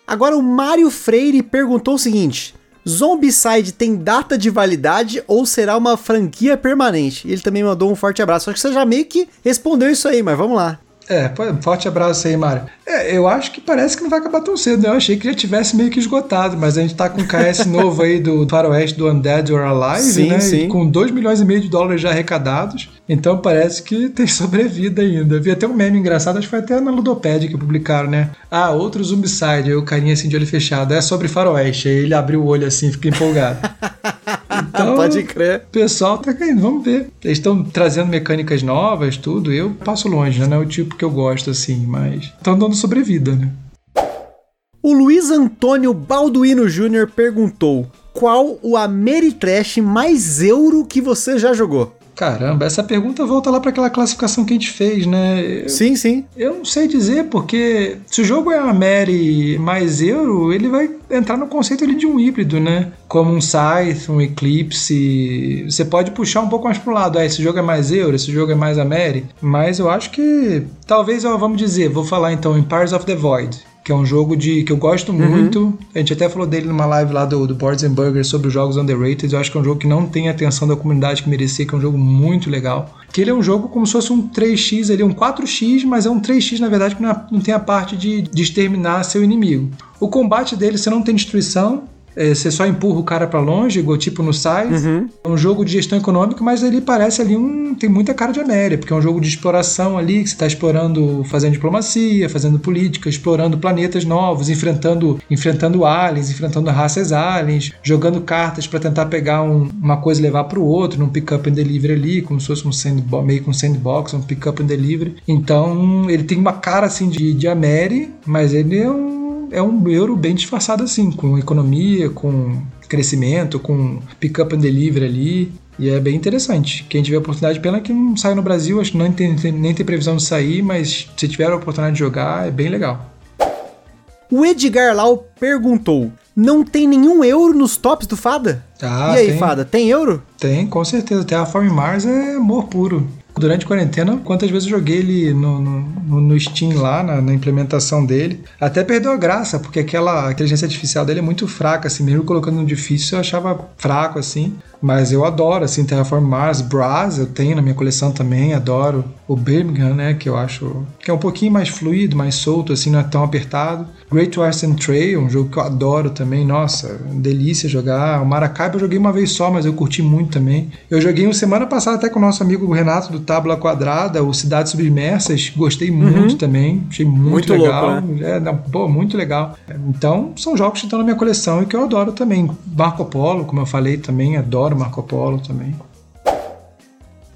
Agora 0.08 0.36
o 0.36 0.44
Mário 0.44 0.90
Freire 0.92 1.42
perguntou 1.42 1.96
o 1.96 2.00
seguinte: 2.00 2.56
Zombicide 2.88 3.72
tem 3.72 3.96
data 3.96 4.38
de 4.38 4.50
validade 4.50 5.24
ou 5.28 5.46
será 5.46 5.76
uma 5.76 5.98
franquia 5.98 6.56
permanente? 6.56 7.28
Ele 7.28 7.42
também 7.42 7.64
mandou 7.64 7.92
um 7.92 7.96
forte 7.96 8.22
abraço. 8.22 8.50
Acho 8.50 8.62
que 8.62 8.68
você 8.68 8.74
já 8.74 8.86
meio 8.86 9.06
que 9.06 9.28
respondeu 9.44 9.90
isso 9.90 10.08
aí, 10.08 10.22
mas 10.22 10.38
vamos 10.38 10.56
lá. 10.56 10.80
É, 11.08 11.32
forte 11.62 11.88
abraço 11.88 12.28
aí, 12.28 12.36
Mário. 12.36 12.66
É, 12.88 13.18
eu 13.18 13.28
acho 13.28 13.52
que 13.52 13.60
parece 13.60 13.98
que 13.98 14.04
não 14.04 14.10
vai 14.10 14.20
acabar 14.20 14.42
tão 14.42 14.56
cedo, 14.56 14.84
né? 14.84 14.90
Eu 14.90 14.94
achei 14.94 15.18
que 15.18 15.28
já 15.28 15.34
tivesse 15.34 15.76
meio 15.76 15.90
que 15.90 16.00
esgotado, 16.00 16.56
mas 16.56 16.78
a 16.78 16.82
gente 16.82 16.94
tá 16.94 17.10
com 17.10 17.20
o 17.20 17.26
KS 17.26 17.66
novo 17.68 18.04
aí 18.04 18.20
do 18.20 18.48
Faroeste 18.48 18.98
do 18.98 19.10
Undead 19.10 19.52
or 19.52 19.62
Alive, 19.62 20.12
sim, 20.12 20.30
né? 20.30 20.40
Sim. 20.40 20.68
Com 20.68 20.88
2 20.88 21.10
milhões 21.10 21.42
e 21.42 21.46
meio 21.46 21.62
de 21.62 21.68
dólares 21.68 22.00
já 22.00 22.12
arrecadados. 22.12 22.90
Então 23.10 23.40
parece 23.40 23.82
que 23.82 24.10
tem 24.14 24.28
sobrevida 24.28 25.02
ainda. 25.02 25.40
Vi 25.40 25.50
até 25.50 25.68
um 25.68 25.74
meme 25.74 25.98
engraçado, 25.98 26.38
acho 26.38 26.48
que 26.48 26.52
foi 26.52 26.60
até 26.60 26.80
na 26.80 26.92
Ludopad 26.92 27.48
que 27.48 27.58
publicaram, 27.58 28.10
né? 28.10 28.30
Ah, 28.52 28.70
outro 28.70 29.04
Zombicide, 29.04 29.70
aí 29.70 29.76
o 29.76 29.84
carinha 29.84 30.14
assim 30.14 30.30
de 30.30 30.36
olho 30.36 30.48
fechado. 30.48 30.94
É 30.94 31.02
sobre 31.02 31.28
Faroeste. 31.28 31.88
Aí 31.88 31.96
ele 31.96 32.14
abriu 32.14 32.42
o 32.42 32.46
olho 32.46 32.68
assim, 32.68 32.92
fica 32.92 33.10
empolgado. 33.10 33.60
Então, 34.70 34.96
Pode 34.96 35.24
crer. 35.24 35.64
O 35.68 35.72
pessoal 35.72 36.18
tá 36.18 36.34
caindo, 36.34 36.62
vamos 36.62 36.84
ver. 36.84 37.10
Eles 37.24 37.38
estão 37.38 37.64
trazendo 37.64 38.08
mecânicas 38.08 38.62
novas, 38.64 39.18
tudo. 39.18 39.52
Eu 39.52 39.72
passo 39.72 40.08
longe, 40.08 40.40
né? 40.40 40.48
Não 40.48 40.58
é 40.58 40.60
o 40.60 40.66
tipo 40.66 40.96
que 40.96 41.04
eu 41.04 41.12
gosto 41.12 41.50
assim, 41.50 41.86
mas 41.86 42.26
estão 42.26 42.58
dando 42.58 42.75
sobrevida, 42.76 43.36
né? 43.36 43.52
O 44.84 44.94
Luiz 44.94 45.32
Antônio 45.32 45.94
Balduino 45.94 46.70
Jr. 46.70 47.10
perguntou: 47.16 47.90
qual 48.14 48.60
o 48.62 48.78
Ameritrash 48.78 49.78
mais 49.78 50.42
euro 50.42 50.86
que 50.86 51.02
você 51.02 51.40
já 51.40 51.54
jogou? 51.54 51.96
Caramba, 52.16 52.66
essa 52.66 52.82
pergunta 52.82 53.26
volta 53.26 53.50
lá 53.52 53.60
para 53.60 53.72
aquela 53.72 53.90
classificação 53.90 54.46
que 54.46 54.54
a 54.54 54.56
gente 54.56 54.72
fez, 54.72 55.06
né? 55.06 55.64
Eu, 55.64 55.70
sim, 55.70 55.96
sim. 55.96 56.24
Eu 56.36 56.56
não 56.56 56.66
sei 56.66 56.88
dizer, 56.88 57.26
porque 57.26 57.98
se 58.08 58.22
o 58.22 58.26
jogo 58.26 58.52
é 58.52 58.58
a 58.58 58.74
Mary 58.74 59.58
mais 59.60 60.02
euro, 60.02 60.54
ele 60.54 60.70
vai 60.70 60.90
entrar 61.12 61.38
no 61.38 61.48
conceito 61.48 61.84
ali 61.84 61.96
de 61.96 62.08
um 62.08 62.20
híbrido, 62.20 62.60
né? 62.60 62.94
Como 63.08 63.32
um 63.32 63.42
Scythe, 63.42 64.10
um 64.10 64.22
Eclipse. 64.22 65.66
Você 65.70 65.84
pode 65.84 66.12
puxar 66.12 66.42
um 66.42 66.50
pouco 66.50 66.66
mais 66.66 66.78
pro 66.78 66.94
lado. 66.94 67.20
Ah, 67.20 67.26
esse 67.26 67.44
jogo 67.44 67.60
é 67.60 67.62
mais 67.62 67.92
euro, 67.92 68.16
esse 68.16 68.32
jogo 68.32 68.52
é 68.52 68.56
mais 68.56 68.80
a 68.80 68.86
Mary. 68.86 69.26
Mas 69.42 69.80
eu 69.80 69.90
acho 69.90 70.12
que. 70.12 70.64
Talvez, 70.88 71.26
ó, 71.26 71.38
vamos 71.38 71.58
dizer, 71.58 71.90
vou 71.90 72.06
falar 72.06 72.32
então 72.32 72.58
Empires 72.58 72.94
of 72.94 73.06
the 73.06 73.16
Void 73.16 73.75
que 73.86 73.92
é 73.92 73.96
um 73.96 74.04
jogo 74.04 74.36
de 74.36 74.64
que 74.64 74.72
eu 74.72 74.78
gosto 74.78 75.12
uhum. 75.12 75.30
muito. 75.30 75.78
A 75.94 76.00
gente 76.00 76.12
até 76.12 76.28
falou 76.28 76.48
dele 76.48 76.66
numa 76.66 76.88
live 76.88 77.14
lá 77.14 77.24
do, 77.24 77.46
do 77.46 77.54
Boards 77.54 77.84
and 77.84 77.94
Burgers 77.94 78.26
sobre 78.26 78.48
os 78.48 78.54
jogos 78.54 78.78
underrated. 78.78 79.32
Eu 79.32 79.40
acho 79.40 79.52
que 79.52 79.58
é 79.58 79.62
um 79.62 79.64
jogo 79.64 79.80
que 79.80 79.86
não 79.86 80.08
tem 80.08 80.28
a 80.28 80.32
atenção 80.32 80.68
da 80.68 80.76
comunidade 80.76 81.22
que 81.22 81.30
merecia, 81.30 81.68
que 81.68 81.76
é 81.76 81.78
um 81.78 81.82
jogo 81.82 81.96
muito 81.96 82.50
legal. 82.50 82.98
Que 83.14 83.22
ele 83.22 83.30
é 83.30 83.34
um 83.34 83.44
jogo 83.44 83.70
como 83.70 83.86
se 83.86 83.94
fosse 83.94 84.12
um 84.12 84.28
3x 84.28 84.92
ali, 84.92 85.04
um 85.04 85.14
4x, 85.14 85.86
mas 85.86 86.08
é 86.08 86.10
um 86.10 86.20
3x 86.20 86.60
na 86.60 86.68
verdade 86.68 86.96
que 86.96 87.02
não, 87.04 87.12
é, 87.12 87.26
não 87.32 87.40
tem 87.40 87.54
a 87.54 87.60
parte 87.60 87.96
de, 87.96 88.24
de 88.24 88.42
exterminar 88.42 89.04
seu 89.04 89.24
inimigo. 89.24 89.70
O 90.00 90.08
combate 90.08 90.56
dele 90.56 90.80
você 90.80 90.90
não 90.90 91.04
tem 91.04 91.14
destruição, 91.14 91.84
você 92.16 92.52
só 92.52 92.66
empurra 92.66 93.00
o 93.00 93.04
cara 93.04 93.28
para 93.28 93.40
longe, 93.40 93.80
igual 93.80 93.98
tipo 93.98 94.24
no 94.24 94.34
Size. 94.34 94.88
Uhum. 94.88 95.10
É 95.24 95.28
um 95.28 95.38
jogo 95.38 95.66
de 95.66 95.74
gestão 95.74 95.98
econômica, 95.98 96.44
mas 96.44 96.64
ele 96.64 96.82
parece 96.82 97.22
ali 97.22 97.36
um. 97.36 97.76
tem 97.76 97.90
muita 97.90 98.14
cara 98.14 98.32
de 98.32 98.40
América, 98.40 98.80
porque 98.80 98.94
é 98.94 98.96
um 98.96 99.02
jogo 99.02 99.20
de 99.20 99.28
exploração 99.28 99.98
ali, 99.98 100.24
que 100.24 100.30
você 100.30 100.36
está 100.36 100.48
explorando, 100.48 101.24
fazendo 101.26 101.54
diplomacia, 101.54 102.30
fazendo 102.30 102.60
política, 102.60 103.10
explorando 103.10 103.58
planetas 103.58 104.06
novos, 104.06 104.50
enfrentando, 104.50 105.20
enfrentando 105.30 105.86
aliens, 105.86 106.30
enfrentando 106.30 106.70
raças 106.70 107.12
aliens, 107.12 107.72
jogando 107.84 108.22
cartas 108.22 108.68
para 108.68 108.80
tentar 108.80 109.06
pegar 109.08 109.42
um, 109.42 109.70
uma 109.82 109.98
coisa 109.98 110.22
e 110.22 110.24
levar 110.24 110.46
para 110.46 110.60
o 110.60 110.66
outro, 110.66 111.00
num 111.00 111.10
pick-up 111.10 111.50
and 111.50 111.54
delivery 111.54 111.94
ali, 111.94 112.22
como 112.22 112.40
se 112.40 112.48
fosse 112.48 112.68
um 112.68 112.72
sandbox, 112.72 113.26
meio 113.26 113.44
com 113.44 113.52
um 113.52 113.54
sandbox, 113.54 114.14
um 114.14 114.22
pick-up 114.22 114.62
and 114.62 114.66
delivery. 114.66 115.16
Então, 115.28 116.10
ele 116.10 116.24
tem 116.24 116.38
uma 116.38 116.54
cara 116.54 116.88
assim 116.88 117.10
de, 117.10 117.34
de 117.34 117.46
mas 118.26 118.54
ele 118.54 118.80
é 118.80 118.90
um 118.90 119.25
é 119.52 119.62
um 119.62 119.88
euro 119.90 120.16
bem 120.16 120.36
disfarçado 120.36 120.84
assim, 120.84 121.12
com 121.12 121.38
economia, 121.38 122.10
com 122.10 122.62
crescimento, 122.88 123.60
com 123.60 124.00
pick-up 124.20 124.56
and 124.56 124.60
delivery 124.60 125.06
ali. 125.06 125.54
E 125.78 125.90
é 125.90 126.00
bem 126.00 126.16
interessante. 126.16 126.86
Quem 126.88 127.04
tiver 127.04 127.18
oportunidade, 127.18 127.60
pena 127.60 127.82
que 127.82 127.92
não 127.92 128.16
sai 128.16 128.34
no 128.34 128.42
Brasil, 128.42 128.80
acho 128.80 128.92
que 128.92 128.98
não 128.98 129.12
tem, 129.12 129.36
nem 129.52 129.74
tem 129.74 129.86
previsão 129.86 130.16
de 130.16 130.24
sair, 130.24 130.62
mas 130.62 131.10
se 131.18 131.28
tiver 131.28 131.52
a 131.52 131.56
oportunidade 131.56 131.96
de 131.96 132.00
jogar, 132.00 132.48
é 132.48 132.52
bem 132.52 132.70
legal. 132.70 133.12
O 134.32 134.46
Edgar 134.46 134.96
Lau 134.96 135.28
perguntou: 135.40 136.12
não 136.36 136.64
tem 136.64 136.88
nenhum 136.88 137.24
euro 137.24 137.54
nos 137.54 137.78
tops 137.78 138.08
do 138.08 138.18
Fada? 138.18 138.66
Ah, 138.82 139.14
e 139.16 139.20
aí, 139.20 139.28
tem, 139.28 139.38
Fada, 139.38 139.66
tem 139.66 139.90
euro? 139.90 140.24
Tem, 140.40 140.68
com 140.68 140.84
certeza. 140.84 141.24
Terraform 141.24 141.70
Mars 141.70 142.06
é 142.06 142.36
amor 142.36 142.66
puro. 142.66 143.08
Durante 143.38 143.66
a 143.66 143.68
quarentena, 143.68 144.18
quantas 144.24 144.50
vezes 144.50 144.72
eu 144.72 144.78
joguei 144.78 144.98
ele 144.98 145.34
no, 145.34 145.60
no, 145.60 146.22
no 146.22 146.40
Steam 146.40 146.80
lá, 146.80 147.04
na, 147.04 147.22
na, 147.22 147.34
implementação 147.34 148.06
dele. 148.06 148.42
Até 148.60 148.82
perdeu 148.82 149.12
a 149.12 149.18
graça, 149.18 149.60
porque 149.60 149.80
aquela 149.80 150.32
inteligência 150.32 150.66
artificial 150.66 151.06
dele 151.06 151.20
é 151.20 151.22
muito 151.22 151.46
fraca, 151.46 151.88
assim, 151.88 152.04
mesmo 152.04 152.24
colocando 152.24 152.56
no 152.56 152.66
difícil 152.66 153.18
eu 153.18 153.20
achava 153.20 153.68
fraco, 153.78 154.18
assim. 154.20 154.56
Mas 154.82 155.12
eu 155.12 155.26
adoro, 155.26 155.66
assim, 155.66 155.84
Terraform 155.84 156.24
Mars, 156.24 156.62
Brass, 156.62 157.18
eu 157.18 157.26
tenho 157.26 157.56
na 157.58 157.62
minha 157.62 157.76
coleção 157.76 158.12
também, 158.12 158.54
adoro. 158.54 159.04
O 159.28 159.36
Birmingham, 159.36 159.96
né, 159.96 160.14
que 160.14 160.30
eu 160.30 160.38
acho 160.38 160.86
que 161.00 161.10
é 161.10 161.14
um 161.14 161.18
pouquinho 161.18 161.52
mais 161.52 161.70
fluido, 161.70 162.16
mais 162.16 162.36
solto, 162.36 162.72
assim, 162.74 162.92
não 162.92 163.00
é 163.00 163.04
tão 163.04 163.24
apertado. 163.24 163.88
Great 164.12 164.40
Western 164.40 164.76
Trail, 164.76 165.20
um 165.20 165.30
jogo 165.30 165.50
que 165.50 165.58
eu 165.58 165.64
adoro 165.64 166.12
também, 166.12 166.46
nossa, 166.46 167.00
delícia 167.12 167.68
jogar. 167.68 168.22
O 168.22 168.26
Maracaibo 168.26 168.76
eu 168.76 168.82
joguei 168.82 168.98
uma 168.98 169.12
vez 169.12 169.32
só, 169.32 169.50
mas 169.50 169.66
eu 169.66 169.74
curti 169.74 170.02
muito 170.02 170.32
também. 170.32 170.72
Eu 170.92 171.02
joguei 171.02 171.26
uma 171.26 171.34
semana 171.34 171.66
passada 171.66 171.98
até 171.98 172.08
com 172.08 172.20
o 172.20 172.22
nosso 172.22 172.44
amigo 172.44 172.72
Renato 172.72 173.12
do 173.12 173.20
Tábula 173.20 173.58
Quadrada, 173.58 174.24
o 174.24 174.34
Cidades 174.34 174.72
Submersas, 174.72 175.52
gostei 175.56 175.90
muito 175.90 176.34
uhum. 176.34 176.38
também, 176.38 176.84
achei 176.88 177.06
muito, 177.06 177.32
muito 177.32 177.54
legal. 177.54 177.92
Louco, 177.92 178.08
né? 178.08 178.32
é, 178.32 178.40
não, 178.40 178.56
pô, 178.56 178.88
muito 178.88 179.18
legal. 179.18 179.56
Então, 179.88 180.34
são 180.38 180.56
jogos 180.56 180.80
que 180.80 180.86
estão 180.86 181.00
na 181.00 181.06
minha 181.06 181.16
coleção 181.16 181.64
e 181.64 181.66
que 181.66 181.76
eu 181.76 181.84
adoro 181.84 182.12
também. 182.12 182.50
Marco 182.78 183.04
Polo, 183.06 183.46
como 183.46 183.62
eu 183.62 183.66
falei 183.66 183.98
também, 183.98 184.38
adoro 184.38 184.78
Marco 184.78 185.02
Polo 185.02 185.40
também. 185.40 185.76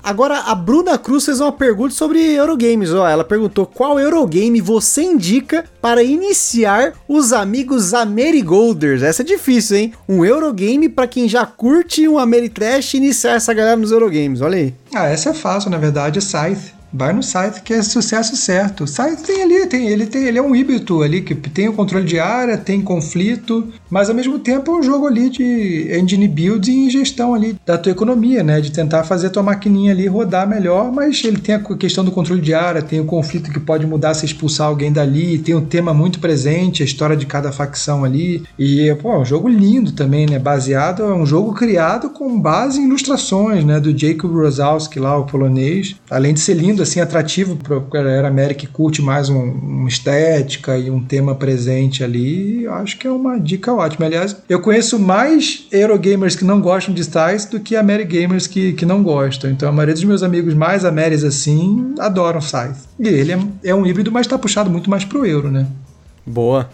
Agora, 0.04 0.40
a 0.40 0.56
Bruna 0.56 0.98
Cruz 0.98 1.26
fez 1.26 1.40
uma 1.40 1.52
pergunta 1.52 1.94
sobre 1.94 2.20
Eurogames. 2.20 2.92
Ó, 2.94 3.08
ela 3.08 3.24
perguntou 3.24 3.66
qual 3.66 4.00
Eurogame 4.00 4.62
você 4.62 5.04
indica 5.04 5.66
para 5.82 6.02
iniciar 6.02 6.94
os 7.08 7.34
amigos 7.34 7.94
Amerigolders. 7.94 9.04
Essa 9.04 9.22
é 9.22 9.26
difícil, 9.26 9.78
hein? 9.78 9.94
Um 10.08 10.24
Eurogame 10.26 10.90
para 10.90 11.08
quem 11.08 11.28
já 11.28 11.46
curte 11.46 12.08
um 12.08 12.18
Ameritrash 12.18 12.96
iniciar 12.96 13.34
essa 13.34 13.54
galera 13.54 13.76
nos 13.76 13.92
Eurogames. 13.92 14.42
Olha 14.42 14.58
aí. 14.58 14.74
Ah, 14.94 15.06
essa 15.06 15.30
é 15.30 15.34
fácil, 15.34 15.70
na 15.70 15.78
verdade, 15.78 16.22
Scythe. 16.22 16.79
Vai 16.92 17.14
no 17.14 17.22
site 17.22 17.62
que 17.62 17.74
é 17.74 17.82
sucesso 17.82 18.36
certo. 18.36 18.84
O 18.84 18.88
site 18.88 19.24
tem 19.24 19.44
ali, 19.44 19.68
tem, 19.68 19.88
ele 19.88 20.06
tem, 20.06 20.24
ele 20.24 20.38
é 20.38 20.42
um 20.42 20.56
híbrido 20.56 21.04
ali 21.04 21.22
que 21.22 21.36
tem 21.36 21.70
o 21.70 21.74
controle 21.74 22.06
de 22.06 22.20
área, 22.20 22.58
tem 22.58 22.82
conflito, 22.82 23.68
mas 23.90 24.10
ao 24.10 24.16
mesmo 24.16 24.40
tempo 24.40 24.72
é 24.72 24.76
um 24.80 24.84
jogo 24.84 25.08
ali 25.08 25.30
de 25.30 25.88
engine 25.92 26.28
build 26.28 26.70
e 26.70 26.90
gestão 26.90 27.34
ali 27.34 27.56
da 27.66 27.78
tua 27.78 27.92
economia, 27.92 28.44
né? 28.44 28.60
De 28.60 28.72
tentar 28.72 29.04
fazer 29.04 29.30
tua 29.30 29.44
maquininha 29.44 29.92
ali 29.92 30.08
rodar 30.08 30.48
melhor, 30.48 30.92
mas 30.92 31.24
ele 31.24 31.38
tem 31.38 31.56
a 31.56 31.60
questão 31.60 32.04
do 32.04 32.12
controle 32.12 32.42
de 32.42 32.54
área, 32.54 32.82
tem 32.82 33.00
o 33.00 33.06
conflito 33.06 33.52
que 33.52 33.60
pode 33.60 33.86
mudar 33.86 34.14
se 34.14 34.26
expulsar 34.26 34.68
alguém 34.68 34.92
dali, 34.92 35.38
tem 35.38 35.56
um 35.56 35.66
tema 35.66 35.94
muito 35.94 36.20
presente, 36.20 36.82
a 36.82 36.86
história 36.86 37.16
de 37.16 37.26
cada 37.26 37.52
facção 37.52 38.04
ali. 38.04 38.44
E, 38.58 38.94
pô, 39.02 39.14
é 39.14 39.20
um 39.20 39.26
jogo 39.26 39.48
lindo 39.48 39.92
também, 39.92 40.26
né? 40.26 40.40
Baseado, 40.40 41.04
é 41.04 41.14
um 41.14 41.26
jogo 41.26 41.54
criado 41.54 42.10
com 42.10 42.40
base 42.40 42.80
em 42.80 42.86
ilustrações, 42.86 43.64
né? 43.64 43.80
Do 43.80 43.98
Jacob 43.98 44.32
Rosalski 44.32 45.00
lá, 45.00 45.18
o 45.18 45.26
polonês. 45.26 45.96
Além 46.10 46.34
de 46.34 46.40
ser 46.40 46.56
lindo 46.56 46.79
assim 46.82 47.00
atrativo 47.00 47.56
para 47.56 47.80
galera 47.80 48.28
América 48.28 48.60
que 48.60 48.68
curte 48.68 49.02
mais 49.02 49.30
um, 49.30 49.40
uma 49.40 49.88
estética 49.88 50.78
e 50.78 50.90
um 50.90 51.02
tema 51.04 51.34
presente 51.36 52.04
ali, 52.04 52.68
acho 52.68 52.98
que 52.98 53.08
é 53.08 53.12
uma 53.12 53.40
dica 53.40 53.74
ótima. 53.74 54.06
Aliás, 54.06 54.36
eu 54.50 54.60
conheço 54.62 55.00
mais 55.00 55.68
Eurogamers 55.72 56.36
que 56.36 56.44
não 56.44 56.60
gostam 56.60 56.94
de 56.94 57.02
styles 57.02 57.46
do 57.46 57.60
que 57.60 57.76
Amerigamers 57.76 58.48
que, 58.48 58.74
que 58.74 58.86
não 58.86 59.02
gostam. 59.02 59.50
Então 59.50 59.70
a 59.70 59.72
maioria 59.72 59.94
dos 59.94 60.04
meus 60.04 60.24
amigos 60.24 60.54
mais 60.54 60.84
Améris 60.84 61.24
assim 61.24 61.94
adoram 62.00 62.42
Scythe. 62.42 62.88
E 63.00 63.08
ele 63.08 63.32
é, 63.32 63.40
é 63.64 63.76
um 63.76 63.86
híbrido, 63.86 64.12
mas 64.12 64.26
está 64.26 64.38
puxado 64.38 64.70
muito 64.70 64.90
mais 64.90 65.06
pro 65.06 65.26
Euro, 65.26 65.50
né? 65.50 65.66
Boa. 66.26 66.70